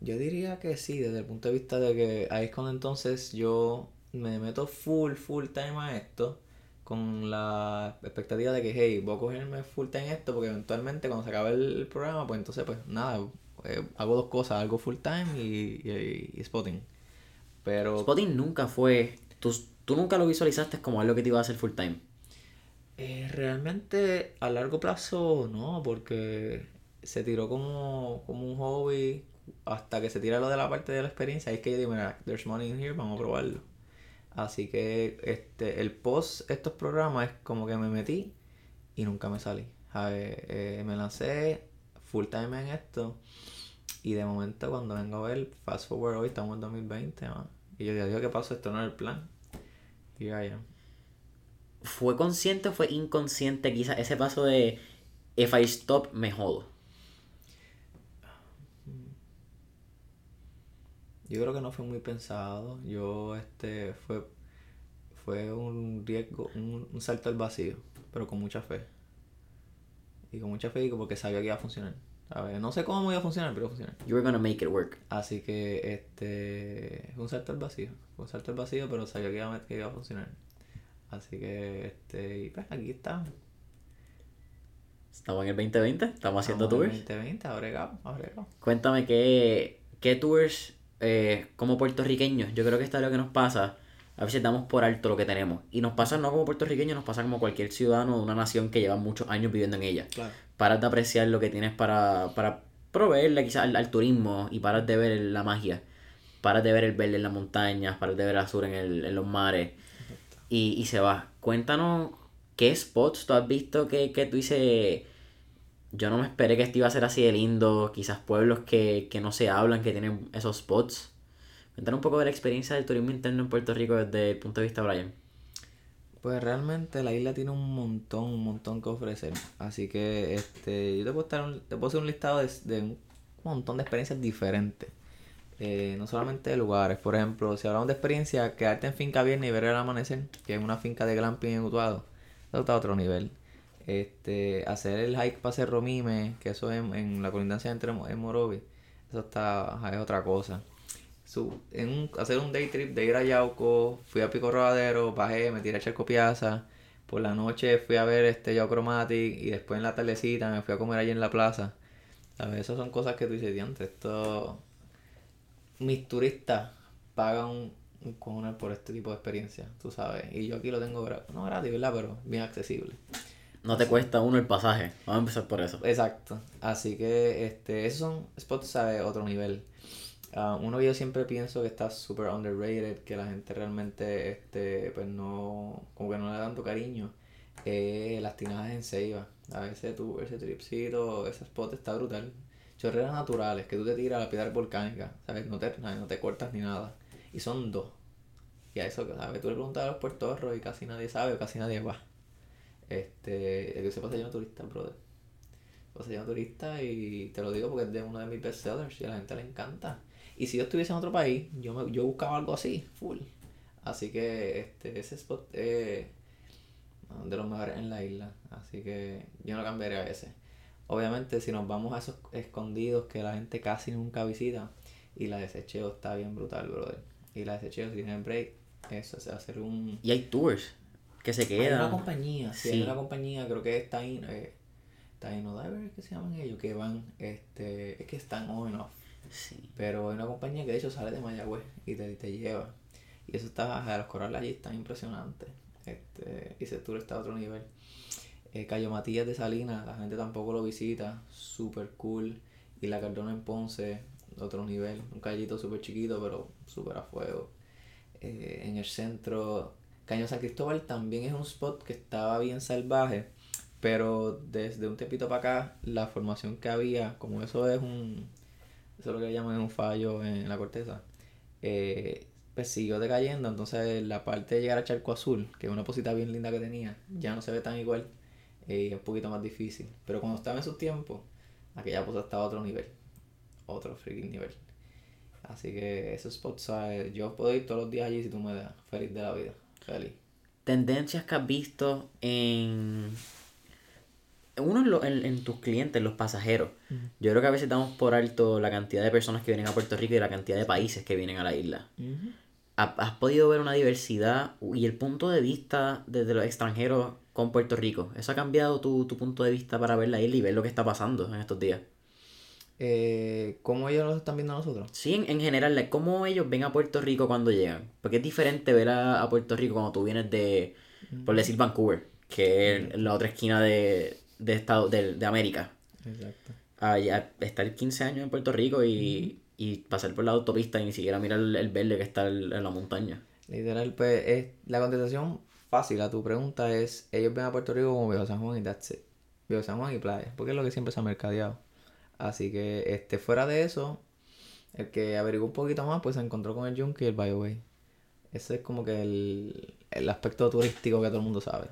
[0.00, 3.32] Yo diría que sí, desde el punto de vista de que ahí es cuando entonces
[3.32, 6.40] yo me meto full, full time a esto,
[6.86, 11.24] con la expectativa de que, hey, voy a cogerme full time esto, porque eventualmente cuando
[11.24, 13.26] se acabe el programa, pues entonces, pues nada,
[13.64, 16.80] eh, hago dos cosas, algo full time y, y, y spotting.
[17.64, 17.98] Pero...
[17.98, 19.18] Spotting nunca fue...
[19.40, 19.52] Tú,
[19.84, 21.98] tú nunca lo visualizaste como algo que te iba a hacer full time.
[22.98, 26.66] Eh, realmente a largo plazo no, porque
[27.02, 29.24] se tiró como, como un hobby
[29.64, 31.50] hasta que se tira lo de la parte de la experiencia.
[31.50, 33.58] Ahí es que yo digo, mira, there's money in here, vamos a probarlo.
[34.36, 38.34] Así que este, el post estos programas es como que me metí
[38.94, 39.66] y nunca me salí.
[39.94, 41.68] Eh, me lancé
[42.04, 43.18] full time en esto
[44.02, 47.86] y de momento cuando vengo a ver, fast forward hoy, estamos en 2020, man, y
[47.86, 48.54] yo digo, ¿qué pasó?
[48.54, 49.28] Esto no era el plan.
[50.18, 50.60] Y ya,
[51.82, 54.78] ¿Fue consciente o fue inconsciente quizás ese paso de
[55.36, 56.75] if I stop, me jodo?
[61.28, 62.80] Yo creo que no fue muy pensado.
[62.84, 64.24] Yo, este, fue,
[65.24, 67.76] fue un riesgo, un, un salto al vacío,
[68.12, 68.84] pero con mucha fe.
[70.32, 71.94] Y con mucha fe y porque sabía que iba a funcionar.
[72.28, 72.60] ¿sabes?
[72.60, 73.96] No sé cómo iba a funcionar, pero iba a funcionar.
[74.06, 74.98] You were gonna make it work.
[75.10, 77.90] Así que, este, fue un salto al vacío.
[78.16, 80.28] Fue un salto al vacío, pero sabía que iba, a- que iba a funcionar.
[81.10, 83.28] Así que, este, y pues aquí estamos.
[85.12, 87.08] Estamos en el 2020, estamos haciendo Estamos en tours.
[87.08, 88.46] 2020, abregado, abregado.
[88.60, 93.28] Cuéntame qué, qué tours eh, como puertorriqueños, yo creo que esto es lo que nos
[93.28, 93.76] pasa.
[94.18, 95.60] A veces damos por alto lo que tenemos.
[95.70, 98.80] Y nos pasa no como puertorriqueños, nos pasa como cualquier ciudadano de una nación que
[98.80, 100.06] lleva muchos años viviendo en ella.
[100.14, 100.32] Claro.
[100.56, 104.86] Paras de apreciar lo que tienes para, para proveerle quizás al, al turismo y paras
[104.86, 105.82] de ver la magia.
[106.40, 109.04] Paras de ver el verde en las montañas, paras de ver el azul en, el-
[109.04, 109.72] en los mares.
[110.48, 111.28] Y, y se va.
[111.40, 112.12] Cuéntanos
[112.56, 115.02] qué spots tú has visto que, que tú dices,
[115.92, 117.92] yo no me esperé que esto iba a ser así de lindo.
[117.94, 121.12] Quizás pueblos que, que no se hablan, que tienen esos spots.
[121.74, 124.60] Cuéntanos un poco de la experiencia del turismo interno en Puerto Rico desde el punto
[124.60, 125.14] de vista de Brian.
[126.22, 129.32] Pues realmente la isla tiene un montón, un montón que ofrecer.
[129.58, 132.80] Así que este, yo te puedo, estar un- te puedo hacer un listado de, de
[132.82, 132.98] un
[133.44, 134.90] montón de experiencias diferentes.
[135.60, 136.98] Eh, no solamente de lugares.
[136.98, 140.54] Por ejemplo, si hablamos de experiencia, quedarte en finca viernes y ver el amanecer, que
[140.56, 142.04] es una finca de glamping en Utuado,
[142.52, 143.30] está otro nivel.
[143.86, 148.18] Este, hacer el hike para Cerro Mime, que eso es en, la colindancia entre en
[148.18, 148.60] Morovi,
[149.10, 150.62] eso está, es otra cosa.
[151.24, 155.12] Su- en un- hacer un day trip de ir a Yauco, fui a Pico Rodadero,
[155.14, 156.66] bajé, me tiré a Charco Piazza,
[157.06, 160.62] por la noche fui a ver este Yauco Chromatic y después en la tardecita me
[160.62, 161.74] fui a comer allí en la plaza.
[162.38, 162.60] ¿Sabes?
[162.60, 164.60] Esas son cosas que tú dices, diantre, esto...
[165.78, 166.70] Mis turistas
[167.14, 167.72] pagan un,
[168.18, 170.24] cojones por este tipo de experiencia, tú sabes.
[170.32, 171.92] Y yo aquí lo tengo, no gratis, ¿verdad?
[171.94, 172.94] Pero bien accesible.
[173.66, 174.92] No te cuesta uno el pasaje.
[175.06, 175.80] Vamos a empezar por eso.
[175.82, 176.40] Exacto.
[176.60, 179.02] Así que este, esos son spots, ¿sabes?
[179.02, 179.64] Otro nivel.
[180.34, 185.08] Ah, uno yo siempre pienso que está súper underrated, que la gente realmente, este, pues
[185.08, 187.12] no, como que no le da tanto cariño,
[187.64, 189.26] es las tinajas en Ceiba.
[189.52, 192.32] A veces tú, ese tripcito, ese spot está brutal.
[192.78, 195.46] Chorreras naturales, que tú te tiras a la piedra volcánica, ¿sabes?
[195.46, 196.94] No te, no te cortas ni nada.
[197.32, 197.88] Y son dos.
[198.74, 199.40] Y a eso, ¿sabes?
[199.40, 202.05] Tú le preguntas a los puertorros y casi nadie sabe o casi nadie va.
[202.88, 205.06] Este, el que se pasa lleno de turistas, brother.
[206.04, 209.04] Se llama turista y te lo digo porque es de uno de mis bestsellers y
[209.04, 210.00] a la gente le encanta.
[210.36, 213.18] Y si yo estuviese en otro país, yo, me, yo buscaba algo así, full.
[213.82, 216.06] Así que este, ese spot es
[217.24, 218.34] de los mejores en la isla.
[218.50, 220.34] Así que yo no cambiaría ese.
[220.86, 224.72] obviamente si nos vamos a esos escondidos que la gente casi nunca visita,
[225.14, 226.98] y la de Secheo está bien brutal, brother.
[227.34, 228.52] Y la de Secheo, si tienen break,
[228.90, 229.98] eso se va a hacer un...
[230.02, 230.74] Y hay tours
[231.26, 231.80] que se Hay quedan.
[231.80, 232.82] una compañía, sí, hay Sí.
[232.82, 234.52] una compañía, creo que es Taino, eh,
[235.18, 238.90] Taino Diver, que se llaman ellos, que van, este, es que están on and off.
[239.28, 239.68] Sí.
[239.76, 242.72] Pero hay una compañía que de hecho sale de Mayagüez y te, te lleva.
[243.26, 245.48] Y eso está, a los corrales allí están impresionantes.
[245.84, 247.62] Este, y ese tour está a otro nivel.
[248.54, 252.40] Eh, Cayo Matías de Salinas, la gente tampoco lo visita, super cool.
[252.80, 254.02] Y la Cardona en Ponce,
[254.38, 255.02] otro nivel.
[255.12, 257.50] Un callito súper chiquito, pero súper a fuego.
[258.20, 259.74] Eh, en el centro,
[260.06, 263.26] Caño San Cristóbal también es un spot que estaba bien salvaje.
[263.80, 268.28] Pero desde un tiempito para acá, la formación que había, como eso es un,
[268.98, 271.02] eso es lo que llaman un fallo en la corteza,
[271.62, 275.84] eh, pues siguió decayendo, entonces la parte de llegar a Charco Azul, que es una
[275.84, 278.08] posita bien linda que tenía, ya no se ve tan igual
[278.66, 279.88] eh, y es un poquito más difícil.
[280.06, 281.20] Pero cuando estaba en sus tiempos,
[281.74, 282.86] aquella posa estaba a otro nivel,
[283.66, 284.54] otro freaking nivel.
[285.42, 287.12] Así que esos spots, ¿sabes?
[287.12, 289.52] yo puedo ir todos los días allí si tú me das, feliz de la vida,
[290.64, 293.10] Tendencias que has visto en.
[294.58, 296.70] Uno en, lo- en, en tus clientes, los pasajeros.
[297.20, 299.72] Yo creo que a veces damos por alto la cantidad de personas que vienen a
[299.72, 301.86] Puerto Rico y la cantidad de países que vienen a la isla.
[302.78, 307.52] ¿Ha- ¿Has podido ver una diversidad y el punto de vista desde los extranjeros con
[307.52, 308.12] Puerto Rico?
[308.16, 310.62] ¿Eso ha cambiado tu, tu punto de vista para ver la isla y ver lo
[310.62, 311.80] que está pasando en estos días?
[312.78, 314.90] Eh, ¿Cómo ellos nos están viendo a nosotros?
[314.92, 317.90] Sí, en, en general, ¿cómo ellos ven a Puerto Rico cuando llegan?
[318.02, 320.74] Porque es diferente ver a, a Puerto Rico cuando tú vienes de,
[321.24, 325.70] por decir, Vancouver, que es la otra esquina de, de, estado, de, de América.
[326.04, 326.52] Exacto.
[326.80, 330.92] A, estar 15 años en Puerto Rico y, y pasar por la autopista y ni
[330.92, 333.22] siquiera mirar el, el verde que está en, en la montaña.
[333.48, 337.88] Literal, pues es, la contestación fácil a tu pregunta es, ellos ven a Puerto Rico
[337.88, 339.00] como Viejo San Juan y that's it.
[339.48, 341.58] Viejo San Juan y playa, porque es lo que siempre se ha mercadeado.
[342.18, 344.00] Así que, este, fuera de eso,
[344.74, 347.60] el que averiguó un poquito más, pues se encontró con el Junkie y el Bioway.
[348.32, 351.68] Ese es como que el, el aspecto turístico que todo el mundo sabe.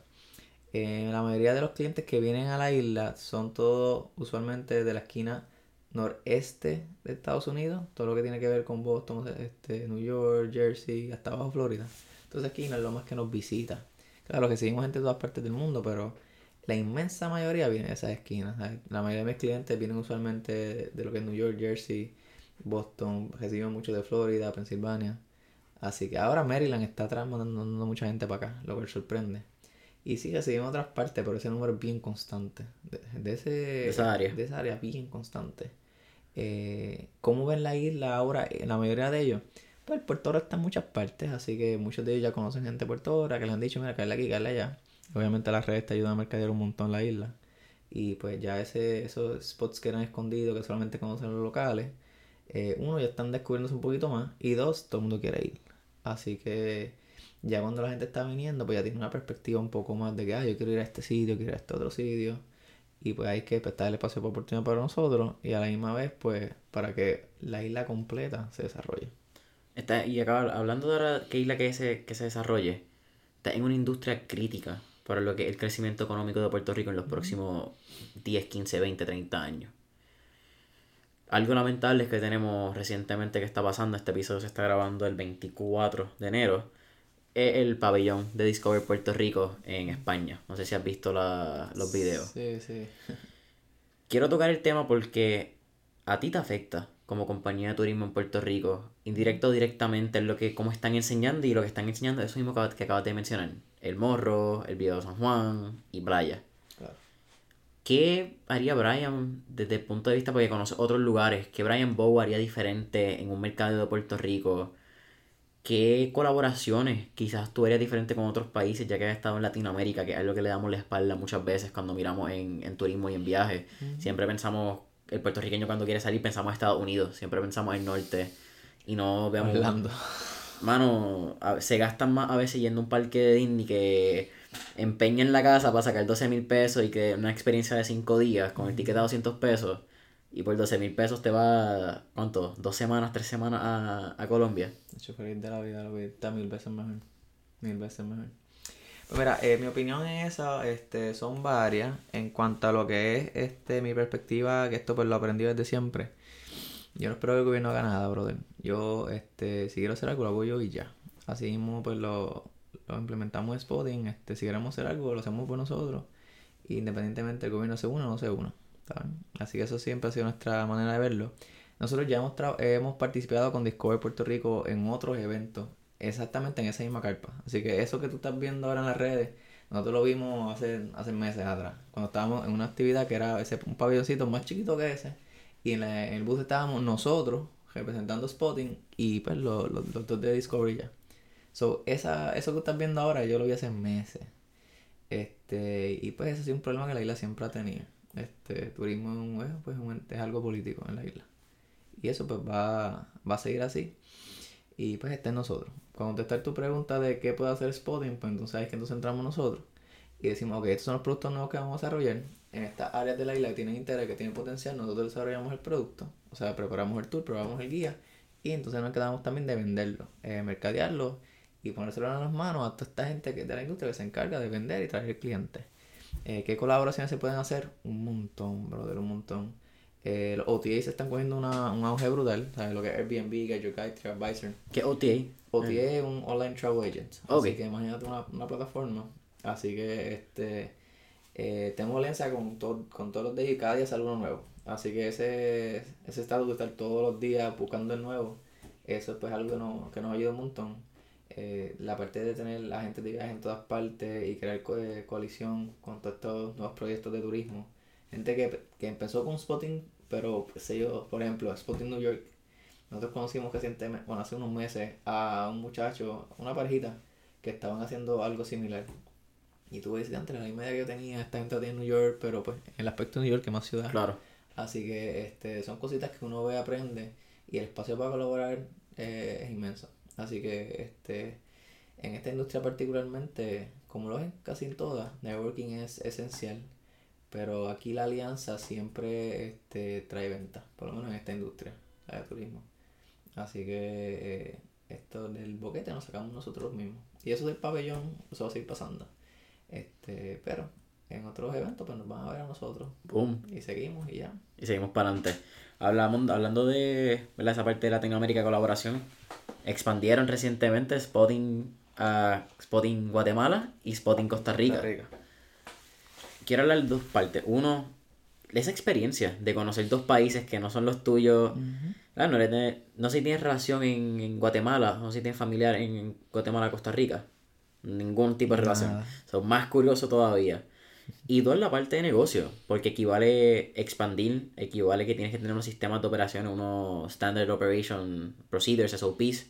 [0.73, 4.95] Eh, la mayoría de los clientes que vienen a la isla son todos usualmente de
[4.95, 5.47] la esquina
[5.93, 10.53] noreste de Estados Unidos, todo lo que tiene que ver con Boston, este, New York,
[10.53, 11.87] Jersey, hasta abajo Florida.
[12.25, 13.87] Entonces aquí no es lo más que nos visita.
[14.27, 16.15] Claro que seguimos gente de todas partes del mundo, pero
[16.67, 18.57] la inmensa mayoría viene de esas esquinas.
[18.59, 18.79] ¿sabes?
[18.89, 22.15] La mayoría de mis clientes vienen usualmente de, de lo que es New York, Jersey,
[22.65, 25.19] Boston, reciben mucho de Florida, Pensilvania.
[25.81, 29.43] Así que ahora Maryland está atrás mandando mucha gente para acá, lo que sorprende.
[30.05, 32.65] Y sí, recibimos otras partes, pero ese número es bien constante.
[32.85, 34.35] De, de ese, de esa área.
[34.35, 35.71] De esa área bien constante.
[36.37, 38.45] Eh, ¿Cómo ven la isla ahora?
[38.51, 39.43] Eh, La mayoría de ellos.
[39.85, 42.85] Pues Puerto Oro está en muchas partes, así que muchos de ellos ya conocen gente
[42.85, 44.79] de Puerto Oro, que les han dicho, mira, caerle aquí, caerle allá.
[45.15, 47.35] Obviamente las redes te ayudan a mercadear un montón la isla.
[47.91, 51.93] Y pues ya ese, esos spots que eran escondidos, que solamente conocen los locales,
[52.49, 54.33] eh, uno, ya están descubriéndose un poquito más.
[54.41, 55.61] Y dos, todo el mundo quiere ir.
[56.05, 56.95] Así que
[57.43, 60.27] ya cuando la gente está viniendo, pues ya tiene una perspectiva un poco más de
[60.27, 62.39] que, ah, yo quiero ir a este sitio, quiero ir a este otro sitio.
[63.01, 65.95] Y pues hay que prestar el espacio de oportunidad para nosotros y a la misma
[65.95, 69.11] vez, pues, para que la isla completa se desarrolle.
[69.75, 72.85] Está, y acá, hablando de ahora que isla que se, que se desarrolle,
[73.37, 76.91] está en una industria crítica para lo que es el crecimiento económico de Puerto Rico
[76.91, 77.71] en los próximos
[78.25, 79.71] 10, 15, 20, 30 años.
[81.29, 85.15] Algo lamentable es que tenemos recientemente que está pasando, este episodio se está grabando el
[85.15, 86.71] 24 de enero,
[87.35, 90.41] es el pabellón de Discover Puerto Rico en España.
[90.49, 92.31] No sé si has visto la- los videos.
[92.31, 92.87] Sí, sí.
[94.09, 95.55] Quiero tocar el tema porque
[96.07, 100.27] a ti te afecta como compañía de turismo en Puerto Rico, indirecto o directamente, en
[100.27, 103.05] lo que cómo están enseñando y lo que están enseñando, eso mismo que, que acabas
[103.05, 103.51] de mencionar.
[103.85, 106.43] El Morro, el de San Juan y Playa.
[106.79, 106.95] Claro.
[107.85, 112.19] ¿Qué haría Brian desde el punto de vista, porque conoce otros lugares, qué Brian Bow
[112.19, 114.73] haría diferente en un mercado de Puerto Rico?
[115.63, 120.07] ¿Qué colaboraciones quizás tú harías diferente con otros países, ya que has estado en Latinoamérica,
[120.07, 123.11] que es algo que le damos la espalda muchas veces cuando miramos en, en turismo
[123.11, 123.65] y en viajes?
[123.99, 128.31] Siempre pensamos, el puertorriqueño cuando quiere salir pensamos en Estados Unidos, siempre pensamos en norte
[128.87, 129.55] y no vemos...
[129.55, 129.91] Orlando.
[130.63, 134.31] Mano, a- se gastan más a veces yendo a un parque de Disney que
[134.77, 138.53] empeñan la casa para sacar 12 mil pesos y que una experiencia de 5 días
[138.53, 139.81] con el ticket de 200 pesos
[140.33, 142.55] y por 12 mil pesos te va, ¿cuánto?
[142.59, 144.69] ¿Dos semanas, tres semanas a, a Colombia?
[144.93, 146.95] De hecho, feliz de la vida, lo está mil veces mejor.
[147.61, 148.27] Mil veces mejor.
[149.09, 151.97] Pues mira, eh, mi opinión es esa, este, son varias.
[152.13, 155.65] En cuanto a lo que es este, mi perspectiva, que esto pues lo aprendí desde
[155.65, 156.11] siempre.
[156.95, 158.37] Yo no espero que el gobierno haga nada, brother.
[158.63, 160.93] Yo, este, si quiero hacer algo, lo hago yo y ya.
[161.27, 162.51] Así mismo, pues lo,
[162.87, 164.07] lo implementamos en Spotting.
[164.07, 166.05] Este, si queremos hacer algo, lo hacemos por nosotros.
[166.69, 168.55] Independientemente del gobierno se una o no se una.
[169.39, 171.33] Así que eso siempre ha sido nuestra manera de verlo.
[171.79, 176.83] Nosotros ya hemos, hemos participado con Discover Puerto Rico en otros eventos, exactamente en esa
[176.83, 177.33] misma carpa.
[177.47, 179.31] Así que eso que tú estás viendo ahora en las redes,
[179.71, 183.59] nosotros lo vimos hace, hace meses atrás, cuando estábamos en una actividad que era ese,
[183.67, 185.15] un pabelloncito más chiquito que ese,
[185.65, 190.77] y en, el bus estábamos nosotros representando Spotting y pues los, los, dos de Discovery
[190.77, 190.93] ya.
[191.53, 194.23] So, esa, eso que estás viendo ahora yo lo vi hace meses.
[195.11, 197.85] Este, y pues ese ha sido un problema que la isla siempre ha tenido.
[198.15, 199.77] Este, turismo es, pues,
[200.11, 201.25] es algo político en la isla.
[202.01, 203.97] Y eso pues va, va a seguir así.
[204.77, 205.73] Y pues está en nosotros.
[205.93, 209.25] Para contestar tu pregunta de qué puede hacer Spotting, pues entonces es que entonces entramos
[209.25, 209.65] nosotros.
[210.25, 212.23] Y decimos, ok, estos son los productos nuevos que vamos a desarrollar.
[212.51, 215.59] En estas áreas de la isla que tienen interés, que tienen potencial, nosotros desarrollamos el
[215.59, 216.09] producto.
[216.31, 217.99] O sea, preparamos el tour, preparamos el guía.
[218.43, 221.19] Y entonces nos quedamos también de venderlo, eh, mercadearlo
[221.63, 224.03] y ponérselo en las manos a toda esta gente que de la industria que se
[224.03, 225.63] encarga de vender y traer clientes.
[226.25, 227.69] Eh, ¿Qué colaboraciones se pueden hacer?
[227.83, 229.55] Un montón, brother, un montón.
[230.05, 232.51] Eh, los OTA se están cogiendo una, un auge brutal.
[232.55, 232.73] ¿sabes?
[232.73, 234.53] Lo que es Airbnb, Get Your Guide, TripAdvisor.
[234.73, 235.27] ¿Qué OTA?
[235.51, 237.13] OTA es un Online Travel Agent.
[237.29, 239.05] Así que imagínate una, una plataforma.
[239.45, 240.73] Así que este
[241.35, 244.43] eh, tengo alianza con, con todos los días y cada día sale uno nuevo.
[244.67, 248.39] Así que ese, ese estado de estar todos los días buscando el nuevo,
[248.87, 250.77] eso es pues algo que, no, que nos ayuda un montón.
[251.31, 254.63] Eh, la parte de tener la gente de viaje en todas partes y crear
[255.07, 257.67] coalición con todos estos nuevos proyectos de turismo.
[258.11, 262.23] Gente que, que empezó con Spotting pero sé yo, por ejemplo, Spotting New York,
[262.91, 266.99] nosotros conocimos recientemente, bueno, hace unos meses, a un muchacho, una parejita,
[267.43, 268.87] que estaban haciendo algo similar.
[269.75, 272.19] Y tú ves, antes la misma idea que yo tenía, esta gente en New York,
[272.21, 273.91] pero pues en el aspecto de New York, que más ciudad.
[273.91, 274.17] Claro.
[274.55, 277.13] Así que este, son cositas que uno ve, aprende,
[277.51, 279.89] y el espacio para colaborar eh, es inmenso.
[280.17, 281.39] Así que este,
[281.99, 286.63] en esta industria particularmente, como lo es casi en todas, networking es esencial.
[287.31, 291.73] Pero aquí la alianza siempre este, trae venta, por lo menos en esta industria,
[292.07, 292.63] la de turismo.
[293.35, 294.59] Así que eh,
[294.89, 297.03] esto del boquete nos sacamos nosotros mismos.
[297.25, 299.09] Y eso del pabellón, eso va a seguir pasando.
[299.75, 300.71] Este, pero
[301.11, 302.91] en otros eventos pues nos van a ver a nosotros.
[303.05, 303.43] Boom.
[303.49, 304.33] Y seguimos y ya.
[304.57, 305.35] Y seguimos para adelante.
[305.79, 309.03] Hablamos, hablando de esa parte de Latinoamérica colaboración,
[309.65, 314.77] expandieron recientemente Spotting, a Spotting Guatemala y Spotting Costa Rica.
[314.77, 315.09] Costa Rica
[316.45, 317.43] quiero hablar de dos partes.
[317.47, 317.87] Uno,
[318.53, 321.53] esa experiencia de conocer dos países que no son los tuyos.
[322.17, 322.39] no, no,
[323.11, 327.25] sé si tienes relación en, Guatemala, no sé si tienes familiar en Guatemala, Costa Rica.
[327.85, 329.05] Ningún tipo de relación.
[329.31, 330.65] Son más curioso todavía.
[331.27, 335.67] Y dos, la parte de negocio, porque equivale expandir, equivale que tienes que tener unos
[335.67, 339.47] sistemas de operación, unos Standard Operation Procedures, SOPs.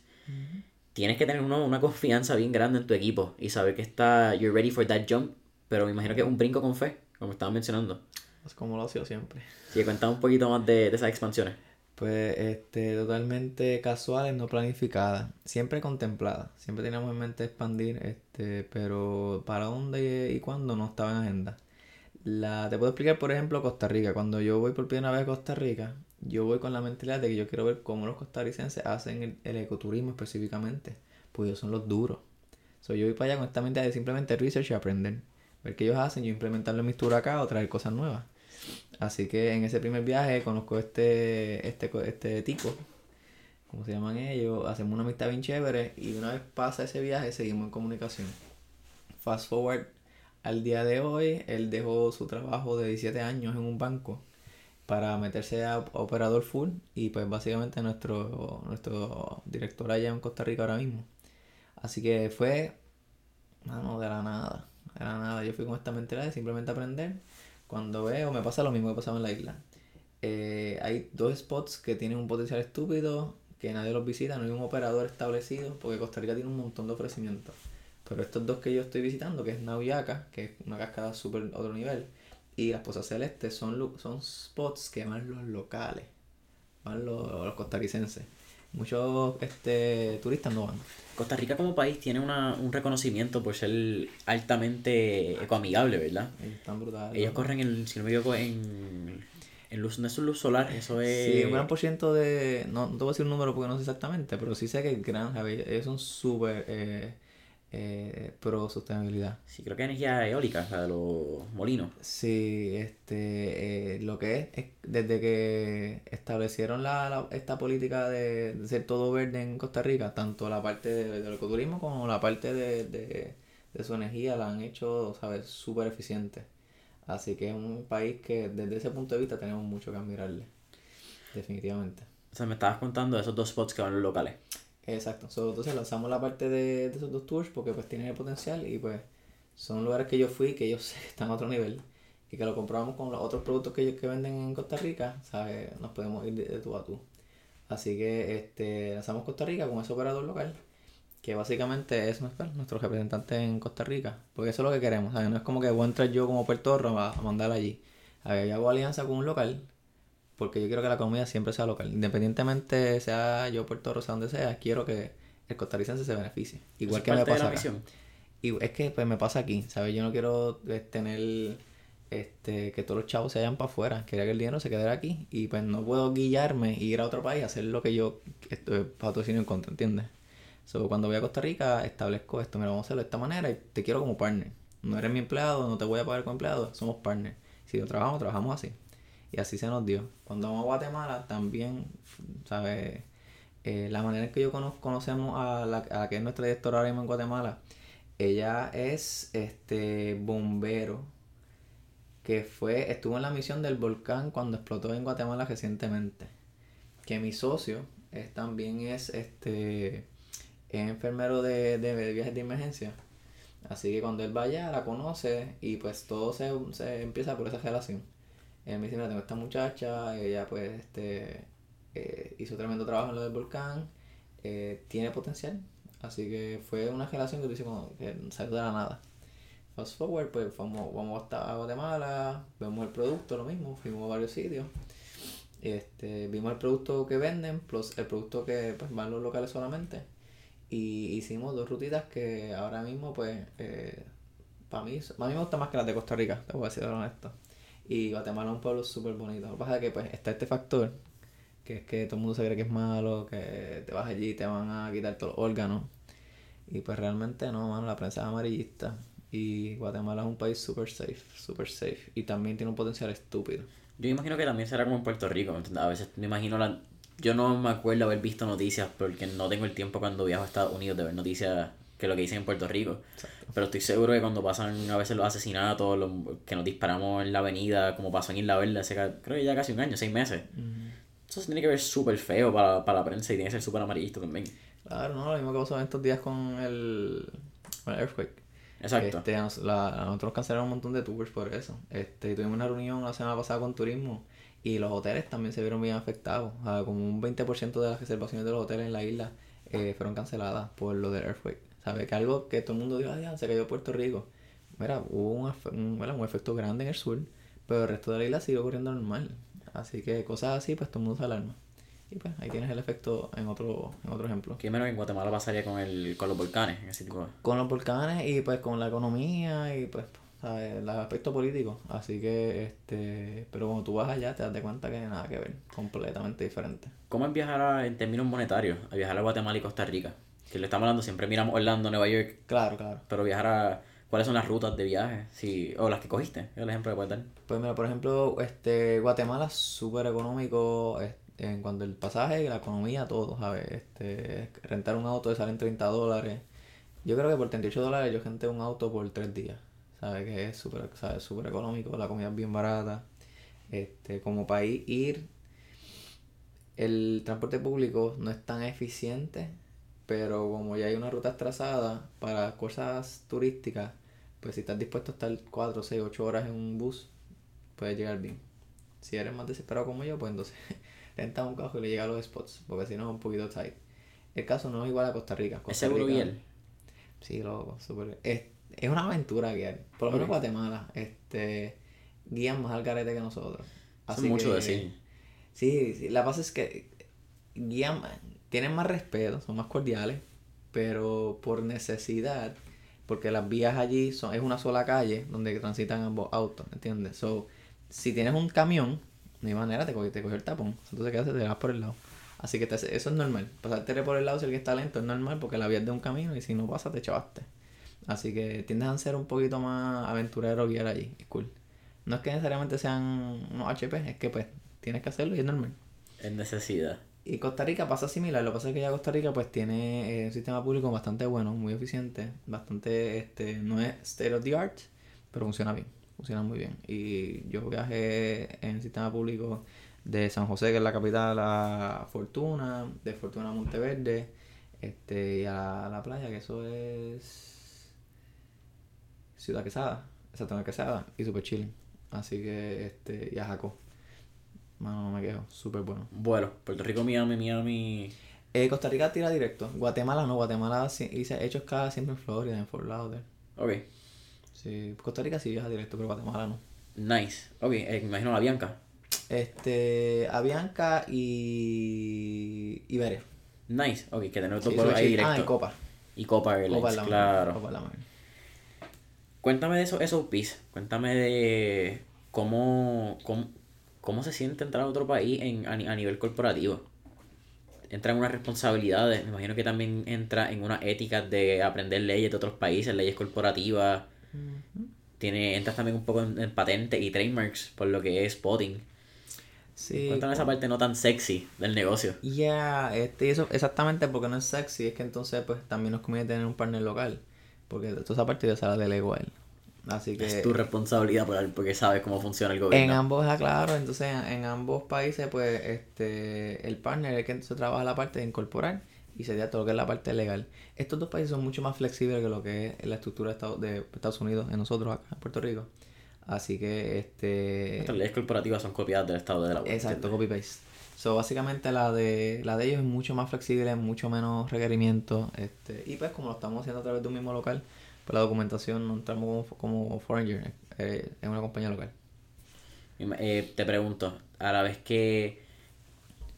[0.93, 4.35] Tienes que tener uno, una confianza bien grande en tu equipo y saber que está,
[4.35, 5.31] you're ready for that jump
[5.67, 8.01] pero me imagino que es un brinco con fe, como estaba mencionando.
[8.45, 9.41] Es como lo ha sido siempre.
[9.71, 11.55] Sí, cuéntame un poquito más de, esas expansiones.
[11.95, 16.49] Pues este, totalmente casuales, no planificadas, siempre contempladas.
[16.57, 21.57] Siempre teníamos en mente expandir, este, pero para dónde y cuándo no estaba en agenda.
[22.25, 24.13] La, te puedo explicar, por ejemplo, Costa Rica.
[24.13, 27.29] Cuando yo voy por primera vez a Costa Rica, yo voy con la mentalidad de
[27.29, 30.97] que yo quiero ver cómo los costarricenses hacen el, ecoturismo específicamente,
[31.31, 32.19] pues ellos son los duros.
[32.81, 35.21] So, yo voy para allá con esta mentalidad de simplemente research y aprender
[35.65, 38.23] ver qué ellos hacen, yo implementarlo en mi tour acá o traer cosas nuevas.
[38.99, 42.73] Así que en ese primer viaje conozco este, este, este tipo,
[43.67, 47.31] como se llaman ellos, hacemos una amistad bien chévere y una vez pasa ese viaje
[47.31, 48.27] seguimos en comunicación.
[49.19, 49.87] Fast forward
[50.43, 54.21] al día de hoy, él dejó su trabajo de 17 años en un banco
[54.85, 60.63] para meterse a operador full y pues básicamente nuestro, nuestro director allá en Costa Rica
[60.63, 61.05] ahora mismo.
[61.75, 62.77] Así que fue,
[63.65, 67.21] mano, de la nada era nada, yo fui con esta mentalidad de simplemente aprender.
[67.67, 69.55] Cuando veo, me pasa lo mismo que pasaba en la isla.
[70.21, 74.49] Eh, hay dos spots que tienen un potencial estúpido, que nadie los visita, no hay
[74.51, 77.55] un operador establecido, porque Costa Rica tiene un montón de ofrecimientos.
[78.07, 81.43] Pero estos dos que yo estoy visitando, que es Nauyaca, que es una cascada súper
[81.53, 82.05] otro nivel,
[82.55, 86.05] y las Pozas Celestes, son, son spots que van los locales,
[86.83, 88.25] van los, los costarricenses.
[88.75, 90.75] Muchos este, turistas no van.
[91.15, 96.29] Costa Rica como país tiene una, un reconocimiento por ser altamente ecoamigable, ¿verdad?
[96.43, 97.17] Están brutales.
[97.17, 99.23] Ellos corren, el, si no me equivoco, en,
[99.69, 101.33] en luz, no es luz solar, eso es...
[101.33, 102.65] Sí, un gran por ciento de...
[102.69, 104.83] No, no te voy a decir un número porque no sé exactamente, pero sí sé
[104.83, 106.65] que es gran, ellos son súper...
[106.67, 107.13] Eh,
[107.71, 109.39] eh, pro sostenibilidad.
[109.45, 111.91] Sí, creo que energía eólica, la de los molinos.
[111.99, 118.85] Sí, este, eh, lo que es, es, desde que establecieron la, esta política de, ser
[118.85, 123.83] todo verde en Costa Rica, tanto la parte del ecoturismo como la parte de, de,
[123.83, 126.45] su energía la han hecho, ¿sabes?, súper eficiente.
[127.07, 130.47] Así que es un país que desde ese punto de vista tenemos mucho que admirarle.
[131.33, 132.03] Definitivamente.
[132.31, 134.35] O sea, me estabas contando de esos dos spots que van los locales.
[134.87, 135.29] Exacto.
[135.29, 138.77] So, entonces lanzamos la parte de, esos dos tours porque pues tienen el potencial y
[138.77, 139.01] pues
[139.55, 140.73] son lugares que yo fui que que
[141.07, 141.81] están a otro nivel
[142.31, 145.17] y que lo comprobamos con los otros productos que ellos que venden en Costa Rica,
[145.23, 145.79] ¿sabes?
[145.79, 146.99] Nos podemos ir de, tú a tú.
[147.69, 150.55] Así que este, lanzamos Costa Rica con ese operador local,
[151.21, 155.13] que básicamente es nuestro, nuestro representante en Costa Rica, porque eso es lo que queremos.
[155.13, 157.81] No es como que voy a entrar yo como Puerto a, mandar allí.
[158.23, 159.61] A ver, hago alianza con un local,
[160.35, 161.91] porque yo quiero que la comida siempre sea local.
[161.91, 165.11] Independientemente sea yo Puerto Rico, sea donde sea, quiero que
[165.47, 166.61] el costarricense se beneficie.
[166.79, 167.73] Igual que me pasa la acá.
[168.41, 169.95] Y es que pues me pasa aquí, ¿sabes?
[169.95, 171.57] Yo no quiero eh, tener
[172.11, 174.91] este que todos los chavos se vayan para afuera, quería que el dinero se quedara
[174.91, 177.93] aquí y pues no puedo guillarme y ir a otro país a hacer lo que
[177.93, 180.05] yo estoy patrocinio en contra, ¿entiendes?
[180.65, 183.49] So, cuando voy a Costa Rica establezco esto, mira, vamos a hacerlo de esta manera
[183.49, 184.51] y te quiero como partner.
[184.81, 187.35] No eres mi empleado, no te voy a pagar como empleado, somos partners.
[187.65, 188.73] Si lo trabajamos, trabajamos así.
[189.31, 190.09] Y así se nos dio.
[190.23, 191.85] Cuando vamos a Guatemala también,
[192.45, 193.03] ¿sabes?
[193.63, 196.45] Eh, la manera en que yo conozco, conocemos a la, a la que es nuestra
[196.45, 197.59] directora ahora mismo en Guatemala,
[198.19, 201.03] ella es este bombero
[202.23, 206.27] que fue, estuvo en la misión del volcán cuando explotó en Guatemala recientemente.
[207.05, 210.07] Que mi socio es, también es este
[210.69, 212.93] es enfermero de, de viajes de emergencia.
[213.69, 217.59] Así que cuando él vaya la conoce y pues todo se, se empieza por esa
[217.59, 218.03] relación.
[218.65, 221.45] Él me dice, mira, tengo esta muchacha, ella pues este
[221.93, 223.89] eh, hizo tremendo trabajo en lo del volcán,
[224.43, 225.61] eh, tiene potencial.
[226.01, 229.01] Así que fue una relación que tú dices como que salió de la nada.
[229.75, 234.31] Fast forward, pues vamos, vamos hasta Guatemala, vemos el producto, lo mismo, fuimos a varios
[234.31, 234.67] sitios.
[235.61, 240.03] Este, vimos el producto que venden, plus el producto que pues, van los locales solamente.
[240.69, 244.05] Y hicimos dos rutitas que ahora mismo, pues, eh,
[244.69, 246.69] para mí, para mí me gusta más que las de Costa Rica, te voy a
[246.69, 247.31] decir honesto.
[247.87, 249.45] Y Guatemala es un pueblo súper bonito.
[249.47, 250.93] Lo que pasa es que pues está este factor,
[251.63, 254.29] que es que todo el mundo se cree que es malo, que te vas allí
[254.29, 255.83] y te van a quitar todos los órganos.
[256.67, 258.97] Y pues realmente no, mano, la prensa es amarillista.
[259.31, 262.11] Y Guatemala es un país súper safe, súper safe.
[262.15, 263.63] Y también tiene un potencial estúpido.
[263.97, 265.55] Yo imagino que también será como en Puerto Rico.
[265.75, 266.79] A veces me imagino la...
[267.19, 270.47] Yo no me acuerdo haber visto noticias porque no tengo el tiempo cuando viajo a
[270.47, 272.99] Estados Unidos de ver noticias que lo que dicen en Puerto Rico.
[273.53, 276.11] Pero estoy seguro que cuando pasan a veces los asesinatos, los,
[276.45, 279.55] que nos disparamos en la avenida, como pasó en Isla Verde hace creo que ya
[279.55, 280.41] casi un año, seis meses.
[281.29, 283.61] Eso se tiene que ver súper feo para, para la prensa y tiene que ser
[283.61, 284.45] súper amarillista también.
[284.87, 287.25] Claro, no, lo mismo que pasó en estos días con el,
[287.83, 288.43] con el earthquake.
[288.81, 289.17] Exacto.
[289.19, 289.31] Este,
[289.63, 291.79] la- nosotros cancelaron un montón de tours por eso.
[291.89, 294.23] Este, tuvimos una reunión la semana pasada con turismo
[294.63, 296.53] y los hoteles también se vieron bien afectados.
[296.61, 299.31] O sea, como un 20% de las reservaciones de los hoteles en la isla
[299.71, 301.59] eh, fueron canceladas por lo del earthquake.
[301.85, 302.07] ¿Sabes?
[302.07, 304.27] Que algo que todo el mundo dijo, ya, se cayó Puerto Rico.
[304.79, 307.19] Mira, hubo un, un, efecto grande en el sur,
[307.67, 309.31] pero el resto de la isla siguió ocurriendo normal.
[309.73, 311.55] Así que cosas así, pues todo el mundo se alarma.
[312.11, 314.57] Y pues ahí tienes el efecto en otro, en otro ejemplo.
[314.57, 316.83] ¿Qué menos en Guatemala pasaría con, el, con los volcanes?
[316.83, 317.27] Ese tipo de...
[317.43, 320.05] con los volcanes y pues con la economía y pues
[320.41, 320.73] ¿sabes?
[320.75, 324.89] el aspecto político así que este pero cuando tú vas allá te das de cuenta
[324.91, 328.77] que nada que ver completamente diferente ¿Cómo es viajar a- en términos monetarios?
[328.91, 330.13] A viajar a Guatemala y Costa Rica.
[330.55, 333.01] Que le estamos hablando, siempre miramos Orlando, Nueva York, claro claro.
[333.09, 333.81] Pero viajar a...
[334.09, 335.25] ¿Cuáles son las rutas de viaje?
[335.33, 337.23] Sí, o las que cogiste, el ejemplo que puedes dar.
[337.45, 342.57] pues mira por ejemplo este Guatemala es súper económico es- en cuanto al pasaje la
[342.57, 346.39] economía todo sabes este rentar un auto te salen 30 dólares.
[347.05, 349.59] Yo creo que por 38 dólares yo renté un auto por 3 días
[349.99, 353.03] sabes que es súper sabes súper económico la comida es bien barata.
[353.71, 355.27] Este como país ir
[356.77, 359.49] el transporte público no es tan eficiente,
[360.05, 363.91] pero como ya hay una ruta trazada para cosas turísticas,
[364.39, 367.09] pues si estás dispuesto a estar 4, 6, 8 horas en un bus,
[367.75, 368.39] puedes llegar bien.
[369.01, 370.55] Si eres más desesperado como yo, pues entonces
[371.17, 373.49] renta un carro y le llega a los spots, porque si no es un poquito
[373.49, 373.73] tight.
[374.35, 375.57] El caso no es igual a Costa Rica.
[375.57, 376.37] ¿Es Costa seguro Rica- guiar?
[377.21, 378.19] Sí, loco, súper.
[378.23, 378.43] Es,
[378.75, 379.79] es una aventura guiar.
[379.97, 380.27] Por lo menos.
[380.27, 381.77] Guatemala, este,
[382.29, 383.65] guían más al garete que nosotros.
[384.09, 384.93] Eso es mucho que- decir.
[385.53, 386.89] Sí, sí, la cosa es que
[387.55, 388.01] guían,
[388.49, 390.19] tienen más respeto, son más cordiales,
[390.71, 392.55] pero por necesidad,
[393.05, 397.17] porque las vías allí son, es una sola calle donde transitan ambos autos, ¿entiendes?
[397.17, 397.47] So,
[397.89, 398.99] si tienes un camión,
[399.41, 401.33] no hay manera, te coge, te coge el tapón, entonces ¿qué haces?
[401.33, 401.95] Te vas por el lado.
[402.37, 405.05] Así que te- eso es normal, pasarte por el lado si alguien está lento es
[405.05, 407.41] normal porque la vía es de un camino y si no pasa te chavaste.
[408.07, 411.49] Así que tiendes a ser un poquito más aventurero guiar allí, es cool.
[412.05, 414.45] No es que necesariamente sean unos HP, es que pues
[414.81, 415.71] tienes que hacerlo y es normal.
[416.19, 416.99] Es necesidad.
[417.27, 420.25] Y Costa Rica pasa similar, lo que pasa es que ya Costa Rica pues tiene
[420.25, 424.55] eh, un sistema público bastante bueno, muy eficiente, bastante, este, no es state of the
[424.55, 424.77] art,
[425.31, 425.87] pero funciona bien.
[426.17, 426.77] funcionan muy bien.
[426.87, 429.65] Y yo viajé en sistema público
[430.03, 434.29] de San José, que es la capital, a Fortuna, de Fortuna a Monteverde,
[434.81, 437.91] este, y a la playa, que eso es
[439.37, 441.73] Ciudad Quesada, exacto, Quesada, y super chilling.
[442.11, 443.84] Así que, este, y a.
[444.79, 446.07] Mano, no me quejo, súper bueno.
[446.11, 448.11] Bueno, Puerto Rico, Miami, Miami.
[448.53, 449.69] Eh, Costa Rica tira directo.
[449.75, 453.23] Guatemala no, Guatemala hice hechos cada siempre en Florida, en Fort Lauderdale.
[453.57, 453.71] Ok.
[454.53, 456.59] Sí, Costa Rica sí viaja directo, pero Guatemala no.
[456.95, 457.49] Nice.
[457.61, 458.77] Ok, eh, me imagino la Bianca.
[459.29, 463.23] Este, Avianca y Iberia.
[463.67, 464.05] Nice.
[464.11, 465.07] Ok, que tenemos Sí, todo ahí chill.
[465.11, 465.31] directo.
[465.31, 465.73] Ah, y Copa.
[466.15, 467.53] Y Copa Airlines, Copa es la claro.
[467.55, 467.83] Copa.
[469.41, 470.61] Cuéntame de esos SOPs.
[470.71, 472.01] Cuéntame de
[472.31, 473.49] cómo, cómo,
[474.05, 476.81] cómo se siente entrar a otro país en, a, ni- a nivel corporativo.
[477.89, 479.23] Entra en unas responsabilidades.
[479.23, 483.15] Me imagino que también entra en una ética de aprender leyes de otros países, leyes
[483.15, 484.03] corporativas.
[485.17, 488.81] Tiene, entras también un poco en, en patentes y trademarks por lo que es spotting.
[489.75, 490.07] Sí.
[490.07, 492.15] Cuéntame esa parte no tan sexy del negocio.
[492.21, 496.01] Ya, este, y eso exactamente porque no es sexy, es que entonces pues también nos
[496.01, 497.19] conviene tener un partner local.
[497.67, 499.31] Porque toda esa parte yo se la delego a él.
[499.87, 502.91] Así que Es tu responsabilidad por, porque sabes cómo funciona el en gobierno.
[502.91, 507.31] ambos, ah, claro, entonces en, en ambos países pues este el partner es el que
[507.33, 508.83] entonces trabaja la parte de incorporar
[509.17, 510.47] y sería todo lo que es la parte legal.
[510.75, 513.61] Estos dos países son mucho más flexibles que lo que es la estructura de Estados,
[513.61, 515.67] de Estados Unidos en nosotros acá en Puerto Rico.
[516.27, 520.59] Así que este Nuestras leyes corporativas son copiadas del estado de la Exacto, copy paste.
[520.95, 525.83] So, básicamente la de la de ellos es mucho más flexible, mucho menos requerimientos, este,
[525.85, 527.63] y pues como lo estamos haciendo a través de un mismo local,
[528.05, 531.91] pues la documentación no entramos como, como foreigner, eh, es una compañía local.
[532.99, 535.43] Eh, te pregunto, a la vez que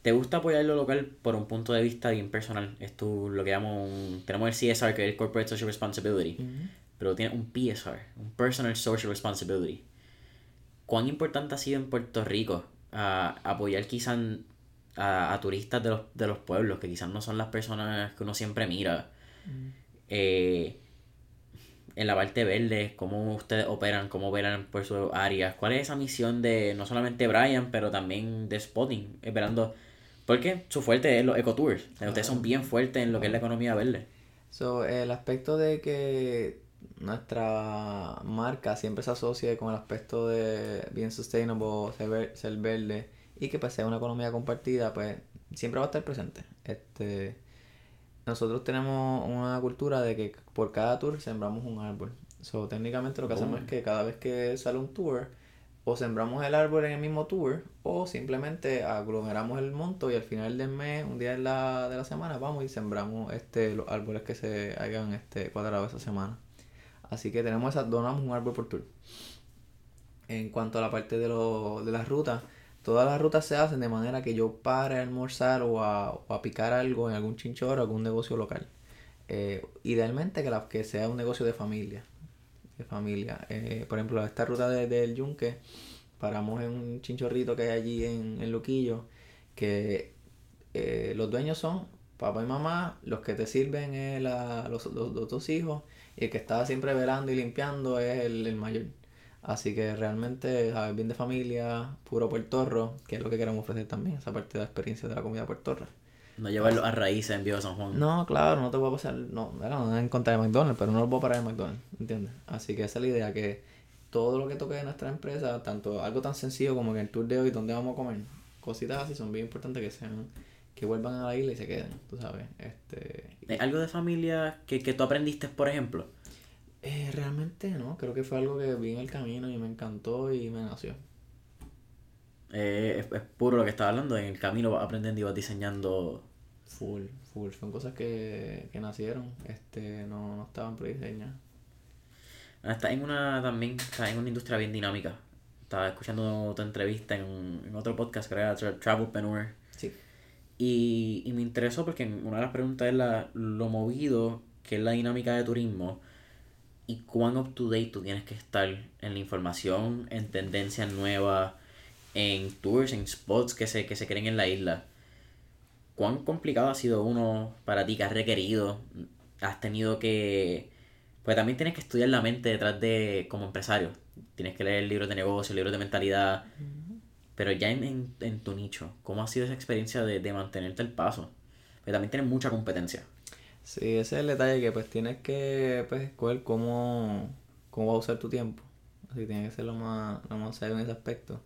[0.01, 3.43] te gusta apoyar lo local por un punto de vista bien personal, es tu, lo
[3.43, 6.37] que llamo un, tenemos el CSR que es el Corporate Social Responsibility,
[6.97, 9.83] pero tiene un PSR, un Personal Social Responsibility.
[10.85, 14.17] ¿Cuán importante ha sido en Puerto Rico apoyar quizás
[14.95, 18.23] a, a turistas de los, de los pueblos, que quizás no son las personas que
[18.23, 19.11] uno siempre mira?
[20.09, 20.79] Eh,
[21.97, 25.95] en la parte verde, cómo ustedes operan, cómo operan por sus áreas, cuál es esa
[25.95, 29.73] misión de no solamente Brian, pero también de Spotting, esperando,
[30.27, 33.39] porque su fuerte es los ecotours, ustedes son bien fuertes en lo que es la
[33.39, 34.05] economía verde.
[34.51, 36.61] So, el aspecto de que
[36.99, 41.93] nuestra marca siempre se asocie con el aspecto de bien sustainable,
[42.35, 45.17] ser verde y que pues sea una economía compartida, pues
[45.55, 46.43] siempre va a estar presente.
[46.63, 47.37] Este,
[48.27, 52.11] nosotros tenemos una cultura de que por cada tour sembramos un árbol.
[52.41, 53.63] So, técnicamente lo que hacemos Oh.
[53.63, 55.27] es que cada vez que sale un tour,
[55.85, 60.23] o sembramos el árbol en el mismo tour, o simplemente aglomeramos el monto y al
[60.23, 63.87] final del mes, un día de la, de la semana, vamos y sembramos este, los
[63.87, 66.37] árboles que se hayan este, cuadrado esa semana.
[67.09, 68.83] Así que tenemos esa, donamos un árbol por tour.
[70.27, 72.43] En cuanto a la parte de, lo, de las rutas,
[72.83, 76.33] todas las rutas se hacen de manera que yo pare a almorzar o a, o
[76.33, 78.67] a picar algo en algún chinchorro, algún negocio local.
[79.29, 82.03] Eh, idealmente que, la, que sea un negocio de familia.
[82.77, 83.45] De familia.
[83.49, 85.57] Eh, por ejemplo, esta ruta de- del Yunque,
[86.19, 89.05] paramos en un chinchorrito que hay allí en, en Luquillo,
[89.55, 90.13] que
[90.73, 95.13] eh, los dueños son papá y mamá, los que te sirven es la- los, los-
[95.13, 95.83] los dos hijos,
[96.15, 98.85] y el que está siempre velando y limpiando es el, el mayor.
[99.43, 100.95] Así que realmente, ¿sabes?
[100.95, 104.59] bien de familia, puro puertorro, que es lo que queremos ofrecer también, esa parte de
[104.59, 105.87] la experiencia de la comida puertorra.
[106.37, 107.97] No llevarlo a raíces en Viejo San Juan.
[107.97, 110.91] No, claro, no te voy a pasar, no, bueno, no en contra de McDonald's, pero
[110.91, 112.31] no lo puedo parar en McDonald's, ¿entiendes?
[112.45, 113.63] Así que esa es la idea, que
[114.09, 117.25] todo lo que toque de nuestra empresa, tanto algo tan sencillo como que el tour
[117.27, 118.17] de hoy, donde vamos a comer,
[118.61, 120.27] cositas así son bien importantes que sean,
[120.75, 123.29] que vuelvan a la isla y se queden, tú sabes, este...
[123.41, 126.05] y- Eh, ¿Algo de familia que, que tú aprendiste, por ejemplo?
[126.89, 130.31] Eh, realmente no, creo que fue algo que vi en el camino y me encantó
[130.31, 130.93] y me nació.
[132.53, 135.35] Eh, es, es puro lo que estaba hablando, en el camino vas aprendiendo y vas
[135.35, 136.23] diseñando.
[136.65, 141.35] Full, full, son cosas que, que nacieron, este, no, no estaban prediseñadas.
[142.63, 145.15] Ah, Estás en una también, estás en una industria bien dinámica.
[145.63, 149.47] Estaba escuchando tu entrevista en, en otro podcast que era Tra- Travelpreneur.
[149.71, 149.91] Sí.
[150.57, 154.81] Y, y me interesó porque una de las preguntas es la, lo movido que es
[154.81, 155.99] la dinámica de turismo
[156.87, 161.53] y cuán up to date tú tienes que estar en la información, en tendencias nuevas,
[162.13, 164.85] en tours, en spots que se, que se creen en la isla.
[165.95, 168.79] ¿Cuán complicado ha sido uno para ti que has requerido?
[169.41, 170.71] Has tenido que...
[171.23, 173.91] Pues también tienes que estudiar la mente detrás de como empresario.
[174.35, 176.45] Tienes que leer libros de negocio, libros de mentalidad.
[177.35, 180.81] Pero ya en, en, en tu nicho, ¿cómo ha sido esa experiencia de, de mantenerte
[180.81, 181.31] al paso?
[181.79, 183.03] Porque también tienes mucha competencia.
[183.67, 187.35] Sí, ese es el detalle que pues tienes que pues escoger cómo,
[187.69, 188.63] cómo a usar tu tiempo.
[189.09, 191.41] Así que tiene que ser lo más, lo más serio en ese aspecto.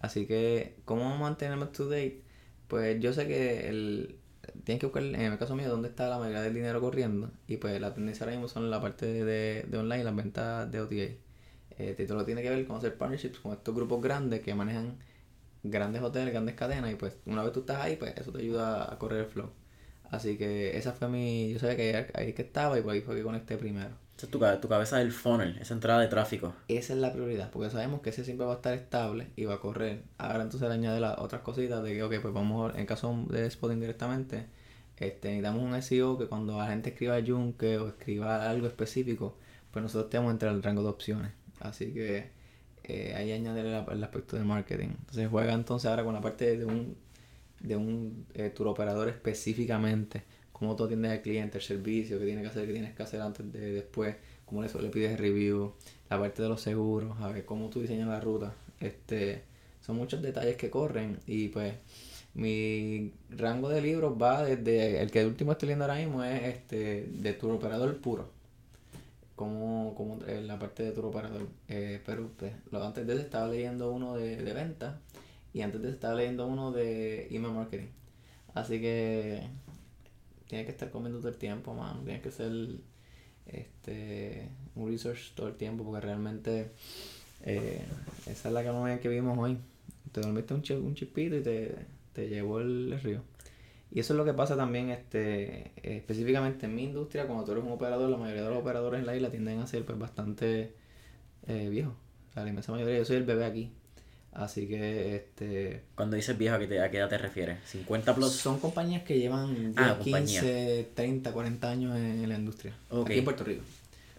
[0.00, 2.22] Así que, ¿cómo mantenerme to date?
[2.68, 4.18] Pues yo sé que el,
[4.64, 7.30] tienes que buscar, en el caso mío, dónde está la mayoría del dinero corriendo.
[7.46, 10.80] Y pues la tendencia ahora mismo son la parte de, de online, las ventas de
[10.80, 10.94] OTA.
[11.78, 14.98] Eh, lo tiene que ver con hacer partnerships con estos grupos grandes que manejan
[15.64, 16.92] grandes hoteles, grandes cadenas.
[16.92, 19.50] Y pues una vez tú estás ahí, pues eso te ayuda a correr el flow.
[20.10, 21.52] Así que esa fue mi.
[21.52, 23.90] Yo sabía que ahí, que estaba y por ahí fue que conecté primero.
[24.16, 26.54] Esa es tu, tu cabeza del funnel, esa entrada de tráfico.
[26.68, 29.54] Esa es la prioridad, porque sabemos que ese siempre va a estar estable y va
[29.54, 30.02] a correr.
[30.18, 33.50] Ahora entonces le añade las otras cositas de que, ok, pues vamos, en caso de
[33.50, 34.46] spotting directamente,
[35.00, 39.38] este, necesitamos un SEO que cuando la gente escriba Junke o escriba algo específico,
[39.70, 41.32] pues nosotros tenemos entre el rango de opciones.
[41.60, 42.30] Así que
[42.84, 44.88] eh, ahí añade el, aspecto de marketing.
[44.88, 46.96] Entonces juega entonces ahora con la parte de un
[47.60, 52.42] de un eh, tour operador específicamente, cómo tú atiendes al cliente, el servicio, qué tienes
[52.42, 55.74] que hacer, qué tienes que hacer antes de después, cómo le, le pides review,
[56.08, 58.54] la parte de los seguros, a ver cómo tú diseñas la ruta.
[58.80, 59.42] Este,
[59.80, 61.74] son muchos detalles que corren y pues
[62.34, 66.42] mi rango de libros va desde el que el último estoy leyendo ahora mismo es
[66.42, 68.28] este de tour operador puro
[69.34, 73.22] como, como en la parte de tour operador eh, pero pues, lo, antes de eso
[73.22, 75.00] estaba leyendo uno de, de venta
[75.52, 77.88] y antes de estar leyendo uno de email marketing.
[78.54, 79.42] Así que
[80.48, 82.04] tienes que estar comiendo todo el tiempo, man.
[82.04, 82.52] Tienes que ser
[83.46, 86.70] este, un research todo el tiempo porque realmente
[87.42, 87.82] eh,
[88.26, 89.58] esa es la economía que vimos hoy.
[90.12, 91.74] Te dormiste un, un chispito y te,
[92.12, 93.22] te llevó el, río.
[93.92, 97.64] Y eso es lo que pasa también este específicamente en mi industria, cuando tú eres
[97.64, 100.74] un operador, la mayoría de los operadores en la isla tienden a ser pues bastante
[101.46, 101.94] eh, viejos.
[102.36, 103.72] la inmensa mayoría, yo soy el bebé aquí.
[104.32, 105.82] Así que, este...
[105.96, 107.58] Cuando dices viejo, ¿a qué, te, ¿a qué edad te refieres?
[107.72, 108.32] ¿50 plus?
[108.32, 112.74] Son compañías que llevan 15, 30, 40 años en, la industria.
[112.90, 113.62] Aquí en Puerto Rico.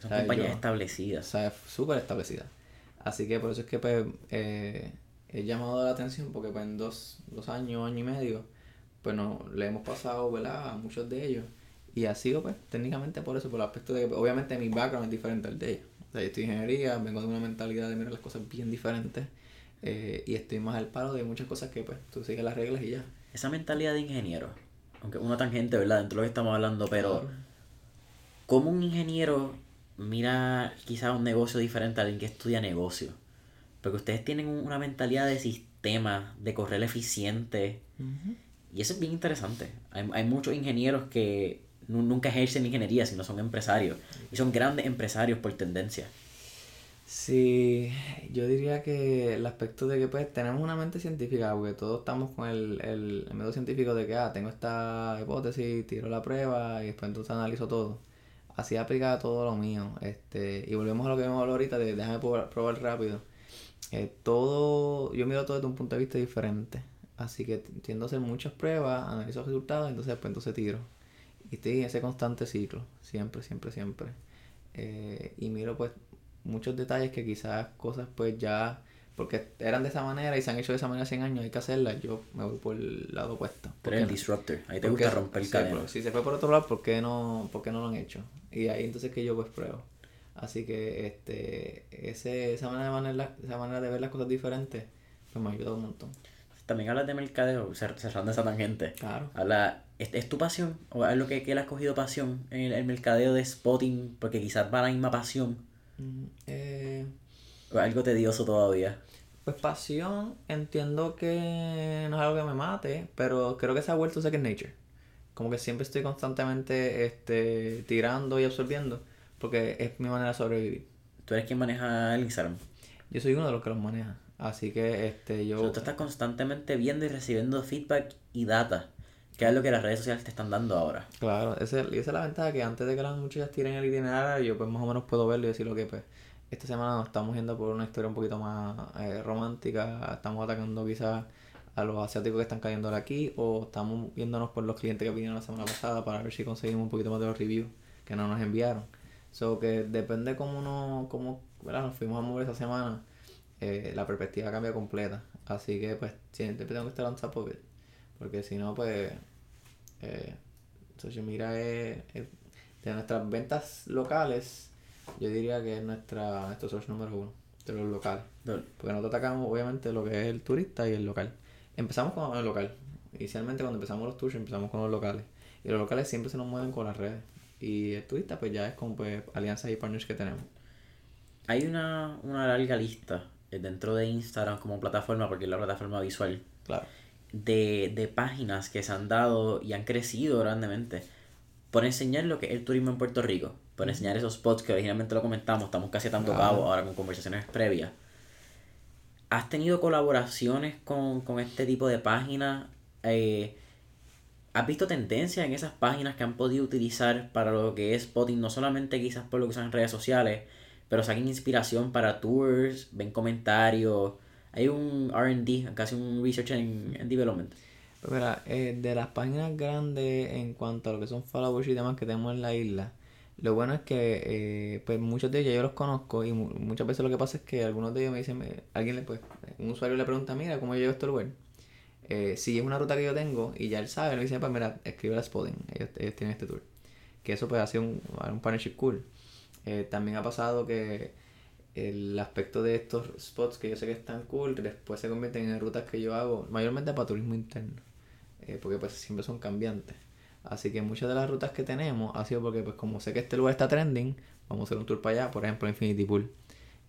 [0.01, 1.27] Son compañías establecidas.
[1.27, 2.45] O sea, súper establecidas.
[2.99, 4.91] Así que por eso es que, pues, eh,
[5.29, 8.43] he llamado la atención porque, pues, en dos, dos años, año y medio,
[9.01, 10.71] pues, no, le hemos pasado, ¿verdad?
[10.71, 11.45] A muchos de ellos.
[11.95, 15.05] Y ha sido, pues, técnicamente por eso, por el aspecto de que, obviamente, mi background
[15.05, 15.85] es diferente al de ellos.
[16.09, 18.69] O sea, yo estoy en ingeniería, vengo de una mentalidad de mirar las cosas bien
[18.69, 19.25] diferentes
[19.81, 22.81] eh, y estoy más al paro de muchas cosas que pues tú sigues las reglas
[22.83, 23.05] y ya.
[23.33, 24.49] Esa mentalidad de ingeniero,
[25.01, 25.99] aunque una tangente, ¿verdad?
[25.99, 27.29] Dentro de lo que estamos hablando, pero
[28.45, 29.55] ¿cómo un ingeniero
[29.97, 33.09] mira quizás un negocio diferente a alguien que estudia negocio?
[33.81, 37.81] Porque ustedes tienen una mentalidad de sistema, de correr eficiente.
[38.73, 39.71] Y eso es bien interesante.
[39.91, 43.97] Hay, hay muchos ingenieros que nunca ejercen ingeniería, sino son empresarios.
[44.31, 46.07] Y son grandes empresarios por tendencia.
[47.13, 47.91] Sí,
[48.31, 52.31] yo diría que el aspecto de que pues tenemos una mente científica, porque todos estamos
[52.31, 56.87] con el, el, método científico de que, ah, tengo esta hipótesis, tiro la prueba y
[56.87, 57.99] después entonces analizo todo.
[58.55, 59.93] Así aplica todo lo mío.
[60.01, 63.21] Este, y volvemos a lo que hemos hablado ahorita de déjame probar, rápido.
[63.91, 66.81] Eh, todo, yo miro todo desde un punto de vista diferente.
[67.17, 70.79] Así que tiendo a hacer muchas pruebas, analizo los resultados, entonces después entonces tiro.
[71.51, 74.13] Y estoy en ese constante ciclo, siempre, siempre, siempre.
[74.73, 75.91] Eh, y miro pues
[76.43, 78.81] muchos detalles que quizás cosas pues ya
[79.15, 81.51] porque eran de esa manera y se han hecho de esa manera 100 años, hay
[81.51, 83.69] que hacerlas, yo me voy por el lado opuesto.
[83.81, 85.87] Pero el disruptor, ahí te gusta romper el cadena.
[85.87, 88.21] si se fue por otro lado, ¿por qué, no, ¿por qué no lo han hecho?
[88.51, 89.83] Y ahí entonces que yo pues pruebo.
[90.33, 94.85] Así que este ese, esa, manera de manera, esa manera de ver las cosas diferentes
[95.31, 96.09] pues me ha ayudado un montón.
[96.65, 98.93] También hablas de mercadeo, cerrando esa tangente.
[98.93, 99.29] Claro.
[99.33, 100.77] Habla, ¿es, ¿es, tu pasión?
[100.89, 104.15] ¿O es lo que, que él ha cogido pasión en el, el mercadeo de spotting?
[104.19, 105.57] Porque quizás va la misma pasión
[106.47, 107.05] eh,
[107.73, 109.01] algo tedioso todavía.
[109.43, 113.95] Pues pasión, entiendo que no es algo que me mate, pero creo que se ha
[113.95, 114.73] vuelto second nature.
[115.33, 119.01] Como que siempre estoy constantemente este, tirando y absorbiendo,
[119.39, 120.87] porque es mi manera de sobrevivir.
[121.25, 122.57] ¿Tú eres quien maneja el Instagram?
[123.09, 124.17] Yo soy uno de los que los maneja.
[124.37, 125.71] Así que este yo...
[125.71, 128.89] tú estás constantemente viendo y recibiendo feedback y data.
[129.41, 131.07] Que es lo que las redes sociales te están dando ahora.
[131.17, 134.45] Claro, esa, esa es la ventaja que antes de que las muchachas tiren el itinerario,
[134.45, 136.03] yo pues más o menos puedo verlo y decir lo que pues
[136.51, 140.85] esta semana nos estamos yendo por una historia un poquito más eh, romántica, estamos atacando
[140.85, 141.25] quizás
[141.75, 145.33] a los asiáticos que están cayendo aquí o estamos viéndonos por los clientes que vinieron
[145.33, 147.67] la semana pasada para ver si conseguimos un poquito más de los reviews
[148.05, 148.83] que no nos enviaron.
[149.31, 153.01] So que depende cómo, no, cómo nos fuimos a mover esa semana,
[153.59, 155.23] eh, la perspectiva cambia completa.
[155.47, 157.57] Así que pues siempre tengo que estar on top of it.
[158.19, 159.11] Porque si no, pues.
[160.01, 160.35] Eh,
[160.97, 162.03] social media es,
[162.83, 164.71] De nuestras ventas locales,
[165.19, 167.33] yo diría que es nuestra, nuestro source número uno.
[167.65, 168.23] De los locales.
[168.43, 171.33] Porque nosotros atacamos, obviamente, lo que es el turista y el local.
[171.77, 172.75] Empezamos con el local.
[173.13, 175.23] Inicialmente, cuando empezamos los tours, empezamos con los locales.
[175.63, 177.21] Y los locales siempre se nos mueven con las redes.
[177.59, 180.41] Y el turista, pues ya es con pues, alianzas y partners que tenemos.
[181.45, 186.01] Hay una, una larga lista eh, dentro de Instagram como plataforma, porque es la plataforma
[186.01, 186.85] visual, Claro.
[187.31, 191.03] De, de páginas que se han dado y han crecido grandemente
[191.71, 194.73] por enseñar lo que es el turismo en Puerto Rico, por enseñar esos spots que
[194.73, 196.49] originalmente lo comentamos, estamos casi tanto Claro.
[196.49, 197.91] cabo ahora con conversaciones previas.
[199.29, 202.65] ¿Has tenido colaboraciones con, con este tipo de páginas?
[203.03, 203.57] Eh,
[204.53, 208.41] ¿Has visto tendencias en esas páginas que han podido utilizar para lo que es spotting?
[208.41, 210.41] No solamente quizás por lo que son en redes sociales,
[210.89, 214.15] pero saquen inspiración para tours, ven comentarios.
[214.53, 217.53] Hay un RD, casi un research en development.
[218.01, 221.73] Pues mira, eh, de las páginas grandes en cuanto a lo que son followers y
[221.73, 222.93] demás que tenemos en la isla,
[223.37, 224.21] lo bueno es que
[224.75, 227.37] eh, pues muchos de ellos yo los conozco y mu- muchas veces lo que pasa
[227.37, 229.19] es que algunos de ellos me dicen, me- alguien le pues,
[229.59, 231.27] un usuario le pregunta, mira, ¿cómo yo llego a este lugar?
[232.09, 234.51] Eh, si es una ruta que yo tengo y ya él sabe, le dice, pues
[234.51, 236.61] mira, escribe la spotting, ellos, ellos tienen este tour.
[237.23, 239.03] Que eso pues ha sido un, un partnership cool.
[239.65, 241.13] Eh, también ha pasado que
[241.75, 245.59] el aspecto de estos spots que yo sé que están cool, después se convierten en
[245.59, 247.81] rutas que yo hago, mayormente para turismo interno,
[248.41, 249.95] eh, porque pues siempre son cambiantes.
[250.43, 253.19] Así que muchas de las rutas que tenemos ha sido porque pues como sé que
[253.19, 254.15] este lugar está trending,
[254.49, 256.31] vamos a hacer un tour para allá, por ejemplo Infinity Pool.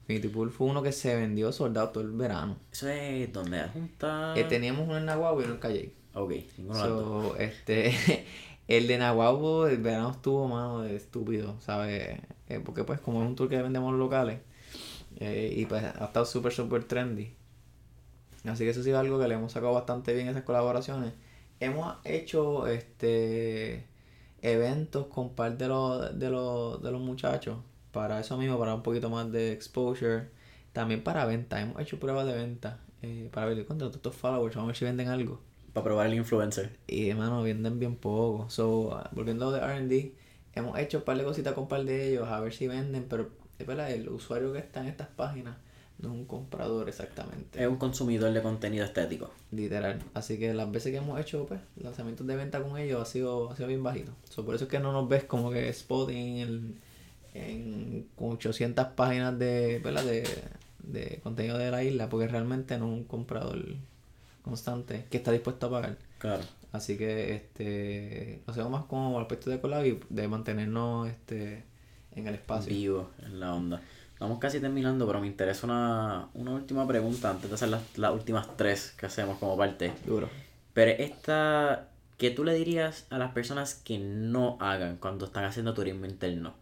[0.00, 2.56] Infinity Pool fue uno que se vendió soldado todo el verano.
[2.72, 4.34] Eso es donde junta.
[4.36, 5.92] Eh, teníamos uno en Nahuatl y uno en Calle.
[6.14, 6.80] Ok, ninguno.
[6.80, 7.94] So, este,
[8.68, 12.18] el de Nahuatl, el verano estuvo, mano, de estúpido, ¿sabes?
[12.48, 14.40] Eh, porque pues como es un tour que vendemos locales,
[15.22, 17.34] eh, y pues ha estado súper, súper trendy.
[18.44, 21.12] Así que eso ha sido algo que le hemos sacado bastante bien esas colaboraciones.
[21.60, 23.86] Hemos hecho este
[24.42, 27.58] eventos con parte de los, de los, de los muchachos
[27.92, 30.30] para eso mismo, para un poquito más de exposure.
[30.72, 34.68] También para venta, hemos hecho pruebas de venta eh, para ver todos estos followers, vamos
[34.68, 35.40] a ver si venden algo.
[35.72, 36.78] Para probar el influencer.
[36.86, 38.50] Y hermano, venden bien poco.
[38.50, 40.12] So, volviendo de RD,
[40.54, 43.06] hemos hecho un par de cositas con un par de ellos, a ver si venden,
[43.08, 43.28] pero es
[43.66, 45.56] verdad, el usuario que está en estas páginas
[45.98, 47.62] no es un comprador exactamente.
[47.62, 49.30] Es un consumidor de contenido estético.
[49.50, 50.02] Literal.
[50.14, 53.50] Así que las veces que hemos hecho pues, lanzamientos de venta con ellos ha sido,
[53.50, 54.12] ha sido bien bajito.
[54.28, 56.80] So, por eso es que no nos ves como que spotting en,
[57.34, 60.04] en con 800 páginas de, ¿verdad?
[60.04, 60.24] de,
[60.82, 63.62] de contenido de la isla, porque realmente no es un comprador
[64.42, 65.98] constante que está dispuesto a pagar.
[66.18, 66.42] Claro.
[66.72, 71.64] Así que este lo hacemos más como aspecto de collab y de mantenernos este
[72.16, 72.72] en el espacio.
[72.72, 73.80] Vivo en la onda.
[74.12, 78.12] Estamos casi terminando, pero me interesa una, una última pregunta antes de hacer las, las
[78.12, 79.92] últimas tres que hacemos como parte.
[80.06, 80.28] Duro.
[80.74, 81.88] Pero esta,
[82.18, 86.54] ¿qué tú le dirías a las personas que no hagan cuando están haciendo turismo interno?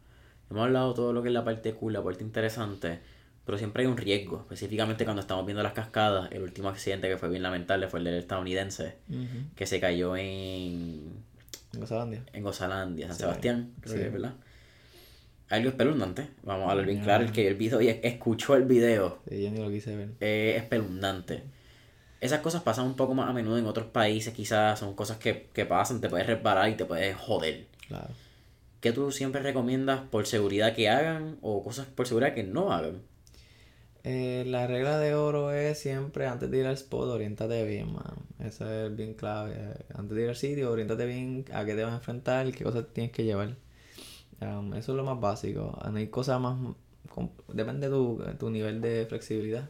[0.50, 2.98] Hemos hablado todo lo que es la parte cool, la parte interesante,
[3.44, 6.32] pero siempre hay un riesgo, específicamente cuando estamos viendo las cascadas.
[6.32, 9.44] El último accidente que fue bien lamentable fue el del estadounidense, Ujú.
[9.54, 11.12] que se cayó en,
[11.74, 12.22] En Gozalandia.
[12.32, 13.20] en Gozalandia, San Sí.
[13.22, 14.02] Sebastián, creo Sí.
[14.02, 14.32] que ¿verdad?
[15.50, 18.64] Algo espeluznante, vamos a hablar bien claro, el que vio el video y escuchó el
[18.64, 20.10] video Sí, yo ni lo quise ver.
[20.20, 21.42] eh, espeluznante.
[22.20, 25.48] Esas cosas pasan un poco más a menudo en otros países, quizás son cosas que,
[25.52, 27.66] que pasan, te puedes resbalar y te puedes joder.
[27.88, 28.08] Claro.
[28.80, 33.02] ¿Qué tú siempre recomiendas por seguridad que hagan o cosas por seguridad que no hagan?
[34.04, 38.22] Eh, la regla de oro es siempre antes de ir al spot, orientate bien, mano.
[38.38, 39.54] Eso es bien clave.
[39.94, 42.86] Antes de ir al sitio, orientate bien a qué te vas a enfrentar, qué cosas
[42.94, 43.56] tienes que llevar.
[44.40, 45.78] Um, eso es lo más básico.
[45.90, 46.56] No hay cosas más.
[47.48, 49.68] Depende de tu, tu nivel de flexibilidad.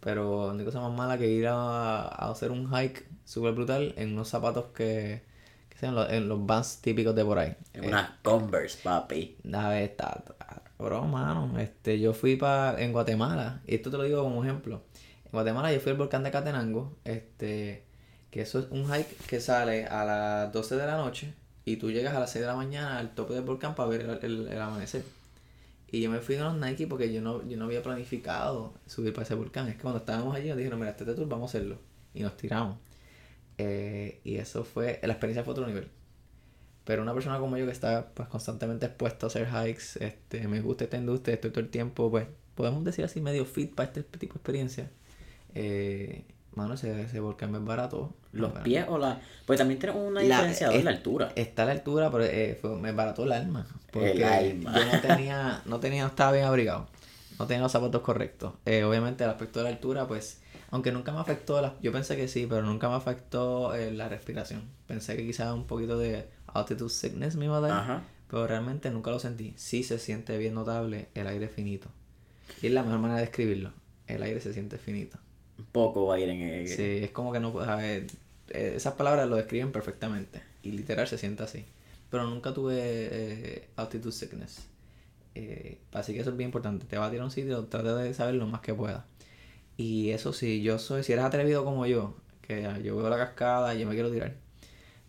[0.00, 3.94] Pero no hay cosa más mala que ir a, a hacer un hike súper brutal
[3.96, 5.22] en unos zapatos que,
[5.68, 7.54] que sean los, en los vans típicos de por ahí.
[7.74, 9.36] En unas Converse, papi.
[9.52, 10.22] A ver, está-
[10.78, 14.82] bro, mano, este, yo fui para en Guatemala, y esto te lo digo como ejemplo.
[15.24, 17.84] En Guatemala yo fui al volcán de Catenango, este,
[18.30, 21.90] que eso es un hike que sale a las 12 de la noche y tú
[21.90, 24.48] llegas a las 6 de la mañana al tope del volcán para ver el, el-
[24.48, 25.04] el amanecer.
[25.90, 29.12] Y yo me fui con los Nike porque yo no, yo no había planificado subir
[29.12, 29.68] para ese volcán.
[29.68, 31.78] Es que cuando estábamos allí nos dijeron, mira, este tour vamos a hacerlo.
[32.14, 32.78] Y nos tiramos.
[33.58, 35.88] Eh, y eso fue, la experiencia fue otro nivel.
[36.84, 40.60] Pero una persona como yo que está pues constantemente expuesto a hacer hikes, este, me
[40.60, 44.02] gusta esta industria, estoy todo el tiempo, pues, podemos decir así medio fit para este
[44.18, 44.90] tipo de experiencia.
[45.54, 48.14] Eh, mano, ese, ese volcán es barato.
[48.34, 49.20] Los pies o la...
[49.46, 51.32] Pues también tiene una diferencia de es- la altura.
[51.36, 53.66] Está la altura, pero eh, fue- me barató el alma.
[53.90, 54.74] Porque El alma.
[54.76, 56.88] yo no tenía, no tenía, no estaba bien abrigado.
[57.38, 58.54] No tenía los zapatos correctos.
[58.66, 62.16] Eh, obviamente el aspecto de la altura, pues, aunque nunca me afectó, la- yo pensé
[62.16, 64.62] que sí, pero nunca me afectó eh, la respiración.
[64.86, 68.02] Pensé que quizás un poquito de altitude sickness me iba a dar, Ajá.
[68.28, 69.52] pero realmente nunca lo sentí.
[69.56, 71.88] Sí se siente bien notable el aire finito.
[72.62, 73.72] Y es la mejor manera de describirlo.
[74.06, 75.18] El aire se siente finito.
[75.72, 76.68] Poco va a ir en el...
[76.68, 77.68] Sí, es como que no puedes
[78.48, 80.42] esas palabras lo describen perfectamente.
[80.62, 81.64] Y literal se siente así.
[82.10, 84.68] Pero nunca tuve eh, altitude sickness.
[85.34, 86.86] Eh, así que eso es bien importante.
[86.86, 89.06] Te va a tirar a un sitio, trata de saber lo más que pueda.
[89.76, 93.74] Y eso sí, yo soy, si eres atrevido como yo, que yo veo la cascada
[93.74, 94.34] y yo me quiero tirar.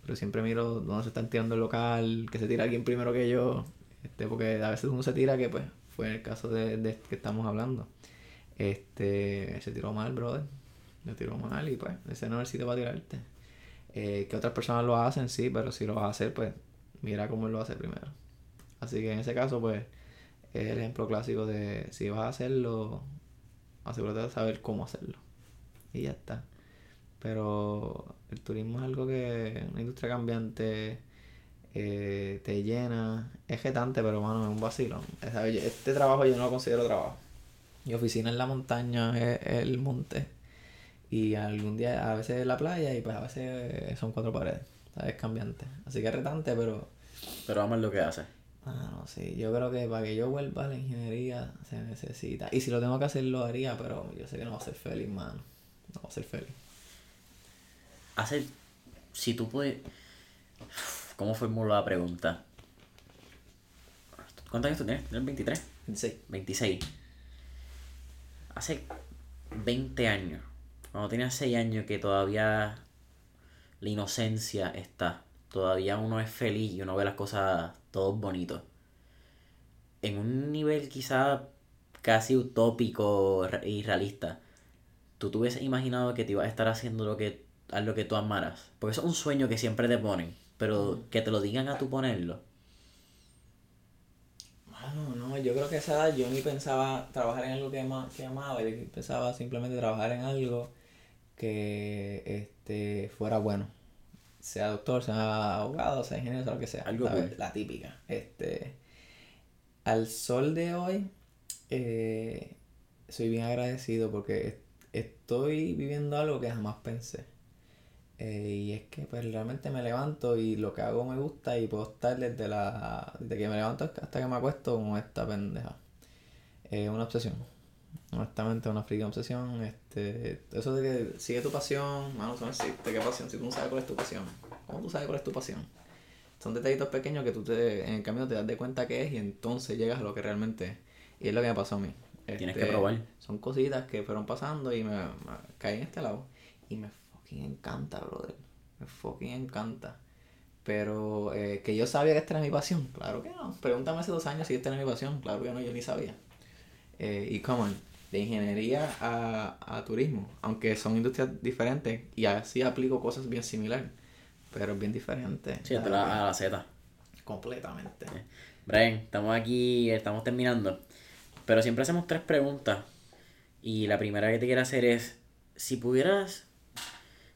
[0.01, 3.29] Pero siempre miro dónde se está tirando el local, que se tira alguien primero que
[3.29, 3.65] yo.
[4.03, 5.63] Este, porque a veces uno se tira que pues
[5.95, 7.87] fue el caso de, de que estamos hablando.
[8.57, 10.43] Este, se tiró mal, brother.
[11.05, 13.19] Se tiró mal y pues ese no es el sitio para tirarte.
[13.93, 16.53] Eh, que otras personas lo hacen, sí, pero si lo vas a hacer, pues
[17.01, 18.07] mira cómo él lo hace primero.
[18.79, 19.83] Así que en ese caso, pues
[20.53, 23.03] es el ejemplo clásico de si vas a hacerlo,
[23.83, 25.17] asegúrate de saber cómo hacerlo.
[25.93, 26.43] Y ya está.
[27.19, 30.99] Pero el turismo es algo que, una industria cambiante,
[31.73, 35.01] eh, te llena, es jetante, pero bueno, es un vacilo.
[35.21, 37.17] Este trabajo yo no lo considero trabajo.
[37.85, 40.34] Mi oficina en la montaña es el monte.
[41.09, 44.61] Y algún día, a veces la playa y pues a veces son cuatro paredes.
[45.03, 45.65] Es cambiante.
[45.85, 46.89] Así que es retante, pero...
[47.47, 48.23] Pero vamos lo que hace.
[48.65, 49.35] Ah, no, sí.
[49.37, 52.49] Yo creo que para que yo vuelva a la ingeniería se necesita.
[52.51, 54.61] Y si lo tengo que hacer, lo haría, pero yo sé que no va a
[54.61, 55.41] ser feliz, mano.
[55.93, 56.49] No va a ser feliz.
[58.15, 58.43] Hacer...
[59.13, 59.77] Si tú puedes...
[61.15, 62.43] ¿Cómo formulo la pregunta?
[64.49, 65.03] ¿Cuántos años tú tienes?
[65.05, 65.63] ¿Tienes 23?
[65.87, 66.15] 26.
[66.29, 66.79] 26.
[68.55, 68.83] Hace
[69.63, 70.41] 20 años
[70.95, 72.77] cuando tienes 6 años que todavía
[73.81, 78.61] la inocencia está, todavía uno es feliz y uno ve las cosas todos bonitos.
[80.01, 81.49] En un nivel quizá
[82.01, 84.39] casi utópico y realista,
[85.17, 88.05] tú te hubieses imaginado que te ibas a estar haciendo lo que, a lo que
[88.05, 88.71] tú amaras.
[88.79, 91.77] Porque eso es un sueño que siempre te ponen, pero que te lo digan a
[91.77, 92.39] tú ponerlo.
[94.95, 97.85] No, no, yo creo que esa edad yo ni pensaba trabajar en algo que,
[98.15, 100.69] que amaba, yo pensaba simplemente trabajar en algo
[101.35, 103.67] que este, fuera bueno.
[104.39, 106.83] Sea doctor, sea abogado, sea ingeniero, sea lo que sea.
[106.83, 107.99] Algo La típica.
[108.07, 108.75] Este,
[109.83, 111.09] al sol de hoy,
[111.69, 112.55] eh,
[113.09, 114.59] soy bien agradecido porque
[114.93, 117.25] estoy viviendo algo que jamás pensé.
[118.17, 121.67] Eh, y es que pues realmente me levanto y lo que hago me gusta y
[121.67, 125.77] puedo estar desde la desde que me levanto hasta que me acuesto con esta pendeja.
[126.71, 127.35] Es una obsesión
[128.15, 129.61] honestamente una friki obsesión.
[129.63, 132.91] Este, eso de que sigue tu pasión, mano, eso no existe.
[132.91, 133.29] ¿Qué pasión?
[133.29, 134.23] Si tú no sabes cuál es tu pasión,
[134.67, 135.65] ¿cómo tú sabes cuál es tu pasión?
[136.39, 139.13] Son detallitos pequeños que tú te, en el camino te das de cuenta que es
[139.13, 140.77] y entonces llegas a lo que realmente es.
[141.19, 141.93] Y es lo que me pasó a mí.
[142.25, 143.01] Tienes que este, probar.
[143.19, 144.95] Son cositas que fueron pasando y me,
[145.57, 146.25] caí en este lado.
[146.69, 148.35] Y me fucking encanta, brother.
[148.79, 149.99] Me fucking encanta.
[150.63, 152.87] Pero eh, que yo sabía que esta era mi pasión.
[152.93, 153.55] Claro que no.
[153.61, 155.21] Pregúntame hace dos años si esta era mi pasión.
[155.21, 156.15] Claro que no, yo ni sabía.
[156.97, 157.67] Eh, y como
[158.15, 163.91] de ingeniería a, a turismo, aunque son industrias diferentes y así aplico cosas bien similares,
[164.53, 165.59] pero es bien diferente.
[165.63, 166.65] Sí, a la, a la Z.
[167.23, 168.05] Completamente.
[168.65, 170.79] Brian, estamos aquí, estamos terminando,
[171.45, 172.79] pero siempre hacemos tres preguntas
[173.61, 175.19] y la primera que te quiero hacer es,
[175.55, 176.47] si pudieras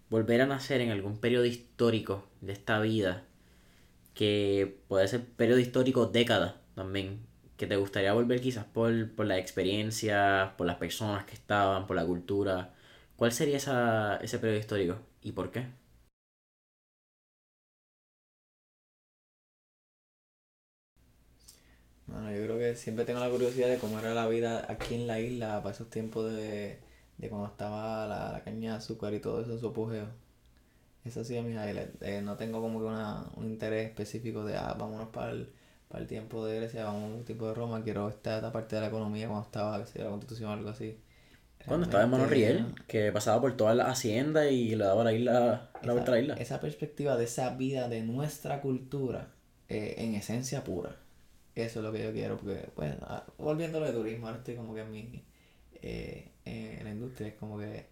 [0.10, 3.24] volver a nacer en algún periodo histórico de esta vida,
[4.14, 7.20] que puede ser periodo histórico décadas también,
[7.60, 11.96] que te gustaría volver quizás por, por la experiencia, por las personas que estaban, por
[11.98, 12.74] la cultura.
[13.18, 15.68] ¿Cuál sería esa, ese periodo histórico y por qué?
[22.08, 25.08] Bueno, yo creo que siempre tengo la curiosidad de cómo era la vida aquí en
[25.08, 26.80] la isla para esos tiempos de,
[27.18, 30.08] de cuando estaba la, caña de azúcar y todo eso, su apogeo.
[31.06, 32.02] Eso sí es mi highlight.
[32.02, 35.50] Eh, no tengo como que una, un interés específico de, ah, vámonos para el
[35.90, 39.28] para el tiempo de Grecia, un tiempo de Roma, quiero esta, parte de la economía
[39.28, 40.98] cuando estaba, que la constitución o algo así.
[41.66, 45.72] Cuando estaba en Monorriel, que pasaba por toda la hacienda y le daba la isla,
[45.82, 46.36] la a la isla.
[46.36, 49.34] Esa perspectiva de esa vida de nuestra cultura,
[49.68, 50.96] eh, en esencia pura.
[51.56, 52.96] Eso es lo que yo quiero, porque, pues,
[53.38, 55.26] volviendo de turismo, ahora estoy como que en mi,
[55.82, 57.88] eh, en la industria, es como que,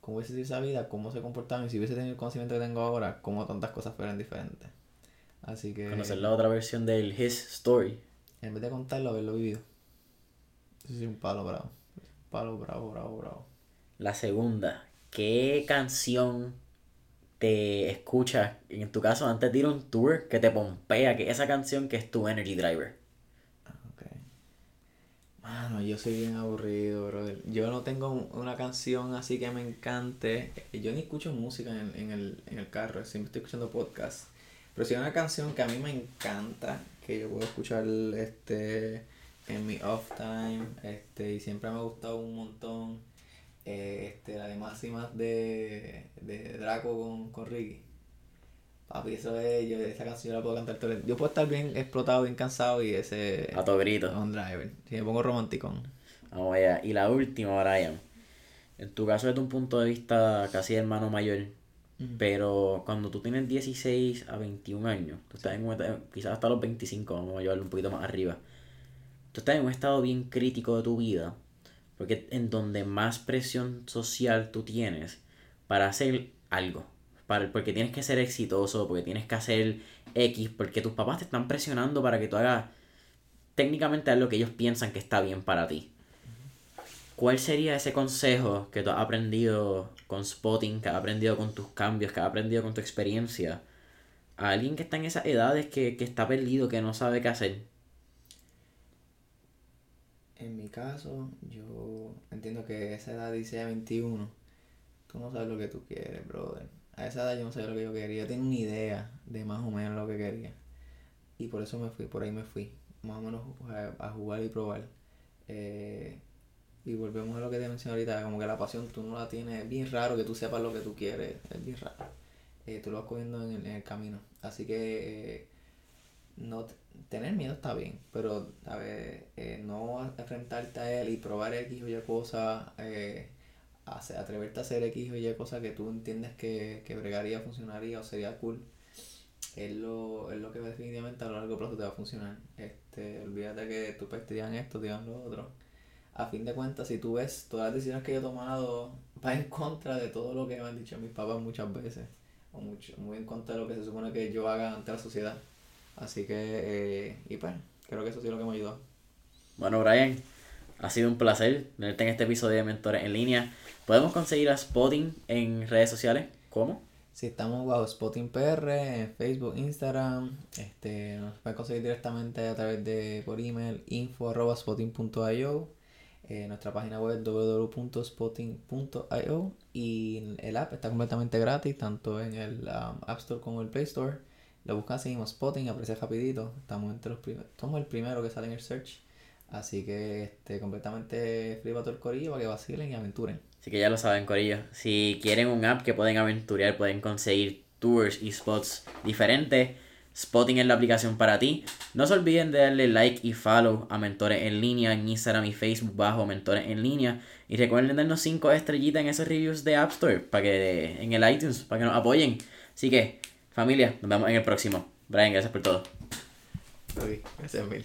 [0.00, 2.60] cómo hubiese sido esa vida, cómo se comportaban, y si hubiese tenido el conocimiento que
[2.60, 4.70] tengo ahora, cómo tantas cosas fueran diferentes.
[5.42, 5.90] Así que.
[5.90, 7.98] Conocer la otra versión del His Story.
[8.40, 9.60] En vez de contarlo, haberlo vivido.
[10.84, 11.70] Eso sí, un palo bravo.
[11.96, 13.46] Un palo bravo, bravo, bravo.
[13.98, 14.88] La segunda.
[15.10, 16.54] ¿Qué canción
[17.38, 21.30] te escuchas, en tu caso, antes de ir a un tour, que te pompea, que
[21.30, 22.96] esa canción que es tu energy driver?
[23.66, 24.06] Ok.
[25.42, 27.42] Mano, yo soy bien aburrido, brother.
[27.46, 30.52] Yo no tengo una canción así que me encante.
[30.72, 34.28] Yo ni escucho música en, en, el, en el carro, siempre estoy escuchando podcasts.
[34.74, 37.84] Pero si hay una canción que a mí me encanta, que yo puedo escuchar
[38.16, 39.04] este
[39.48, 43.00] en mi off time, este, y siempre me ha gustado un montón,
[43.64, 47.82] eh, este, la de más de, de Draco con, con Ricky.
[48.88, 51.48] Papi, eso es, yo, esa canción yo la puedo cantar todo el Yo puedo estar
[51.48, 53.50] bien explotado, bien cansado y ese...
[53.56, 54.12] A todo grito.
[54.18, 54.70] On driver.
[54.86, 55.72] Si me pongo romántico.
[56.30, 56.80] Vamos allá.
[56.84, 58.00] Y la última, Brian.
[58.76, 61.46] En tu caso, desde un punto de vista casi hermano mayor,
[62.18, 65.76] pero cuando tú tienes 16 a 21 años, tú estás en un,
[66.12, 68.38] quizás hasta los 25, vamos a llevarlo un poquito más arriba,
[69.32, 71.34] tú estás en un estado bien crítico de tu vida,
[71.98, 75.20] porque en donde más presión social tú tienes
[75.66, 76.84] para hacer algo,
[77.26, 79.80] para, porque tienes que ser exitoso, porque tienes que hacer
[80.14, 82.66] X, porque tus papás te están presionando para que tú hagas
[83.54, 85.91] técnicamente lo que ellos piensan que está bien para ti.
[87.22, 91.68] ¿Cuál sería ese consejo que tú has aprendido con spotting, que has aprendido con tus
[91.68, 93.62] cambios, que has aprendido con tu experiencia?
[94.36, 97.28] A alguien que está en esas edades que, que está perdido, que no sabe qué
[97.28, 97.62] hacer.
[100.34, 104.28] En mi caso, yo entiendo que esa edad dice 21.
[105.06, 106.66] Tú no sabes lo que tú quieres, brother.
[106.96, 108.22] A esa edad yo no sabía lo que yo quería.
[108.22, 110.54] Yo tenía una idea de más o menos lo que quería.
[111.38, 112.72] Y por eso me fui, por ahí me fui.
[113.02, 113.42] Más o menos
[114.00, 114.88] a, jugar y probar.
[115.46, 116.18] Eh,
[116.84, 119.28] y volvemos a lo que te mencioné ahorita, como que la pasión tú no la
[119.28, 122.04] tienes, es bien raro que tú sepas lo que tú quieres, es bien raro.
[122.66, 124.20] Eh, tú lo vas cogiendo en el, camino.
[124.40, 125.46] Así que eh,
[126.36, 126.66] no
[127.08, 131.82] tener miedo está bien, pero a ver, eh, no enfrentarte a él y probar X
[131.82, 132.68] o Y cosas,
[133.86, 138.04] atreverte a hacer X o Y cosas que tú entiendes que, que bregaría, funcionaría o
[138.04, 138.62] sería cool,
[139.56, 142.38] es lo, es lo que definitivamente a largo plazo te va a funcionar.
[142.56, 145.61] Este, olvídate que tú pues, te digan esto, te digan lo otro
[146.14, 148.92] a fin de cuentas, si tú ves todas las decisiones que yo he tomado,
[149.24, 152.06] va en contra de todo lo que me han dicho mis papás muchas veces,
[152.52, 154.98] o mucho, muy en contra de lo que se supone que yo haga ante la
[154.98, 155.36] sociedad.
[155.96, 157.54] Así que, eh, y pues,
[157.88, 158.78] creo que eso sí es lo que me ayudó.
[159.56, 160.16] Bueno, Brian,
[160.78, 163.54] ha sido un placer tenerte en este episodio de Mentores en línea.
[163.86, 166.26] ¿Podemos conseguir a Spotting en redes sociales?
[166.50, 166.82] ¿Cómo?
[167.12, 172.84] Si estamos bajo Spotting PR en Facebook, Instagram, este, nos pueden conseguir directamente a través
[172.84, 175.68] de por email info.spotting.io
[176.28, 182.98] eh, nuestra página web www.spotting.io y el app está completamente gratis, tanto en el um,
[183.06, 184.18] App Store como el Play Store.
[184.64, 186.54] Lo buscan, seguimos Spotting, aparece rapidito.
[186.58, 189.02] Estamos entre los primeros, somos el primero que sale en el search.
[189.48, 193.40] Así que este, completamente free para todo el corillo para que vacilen y aventuren.
[193.60, 194.58] Así que ya lo saben, corillo.
[194.72, 199.72] Si quieren un app que pueden aventurar, pueden conseguir tours y spots diferentes
[200.16, 201.64] Spotting es la aplicación para ti.
[201.94, 205.52] No se olviden de darle like y follow a Mentores en línea en Instagram y
[205.52, 207.20] Facebook bajo Mentores en línea.
[207.48, 211.30] Y recuerden darnos 5 estrellitas en esos reviews de App Store para que en el
[211.30, 212.38] iTunes para que nos apoyen.
[212.74, 213.20] Así que,
[213.52, 214.90] familia, nos vemos en el próximo.
[215.08, 215.82] Brian, gracias por todo.
[217.38, 217.84] gracias mil.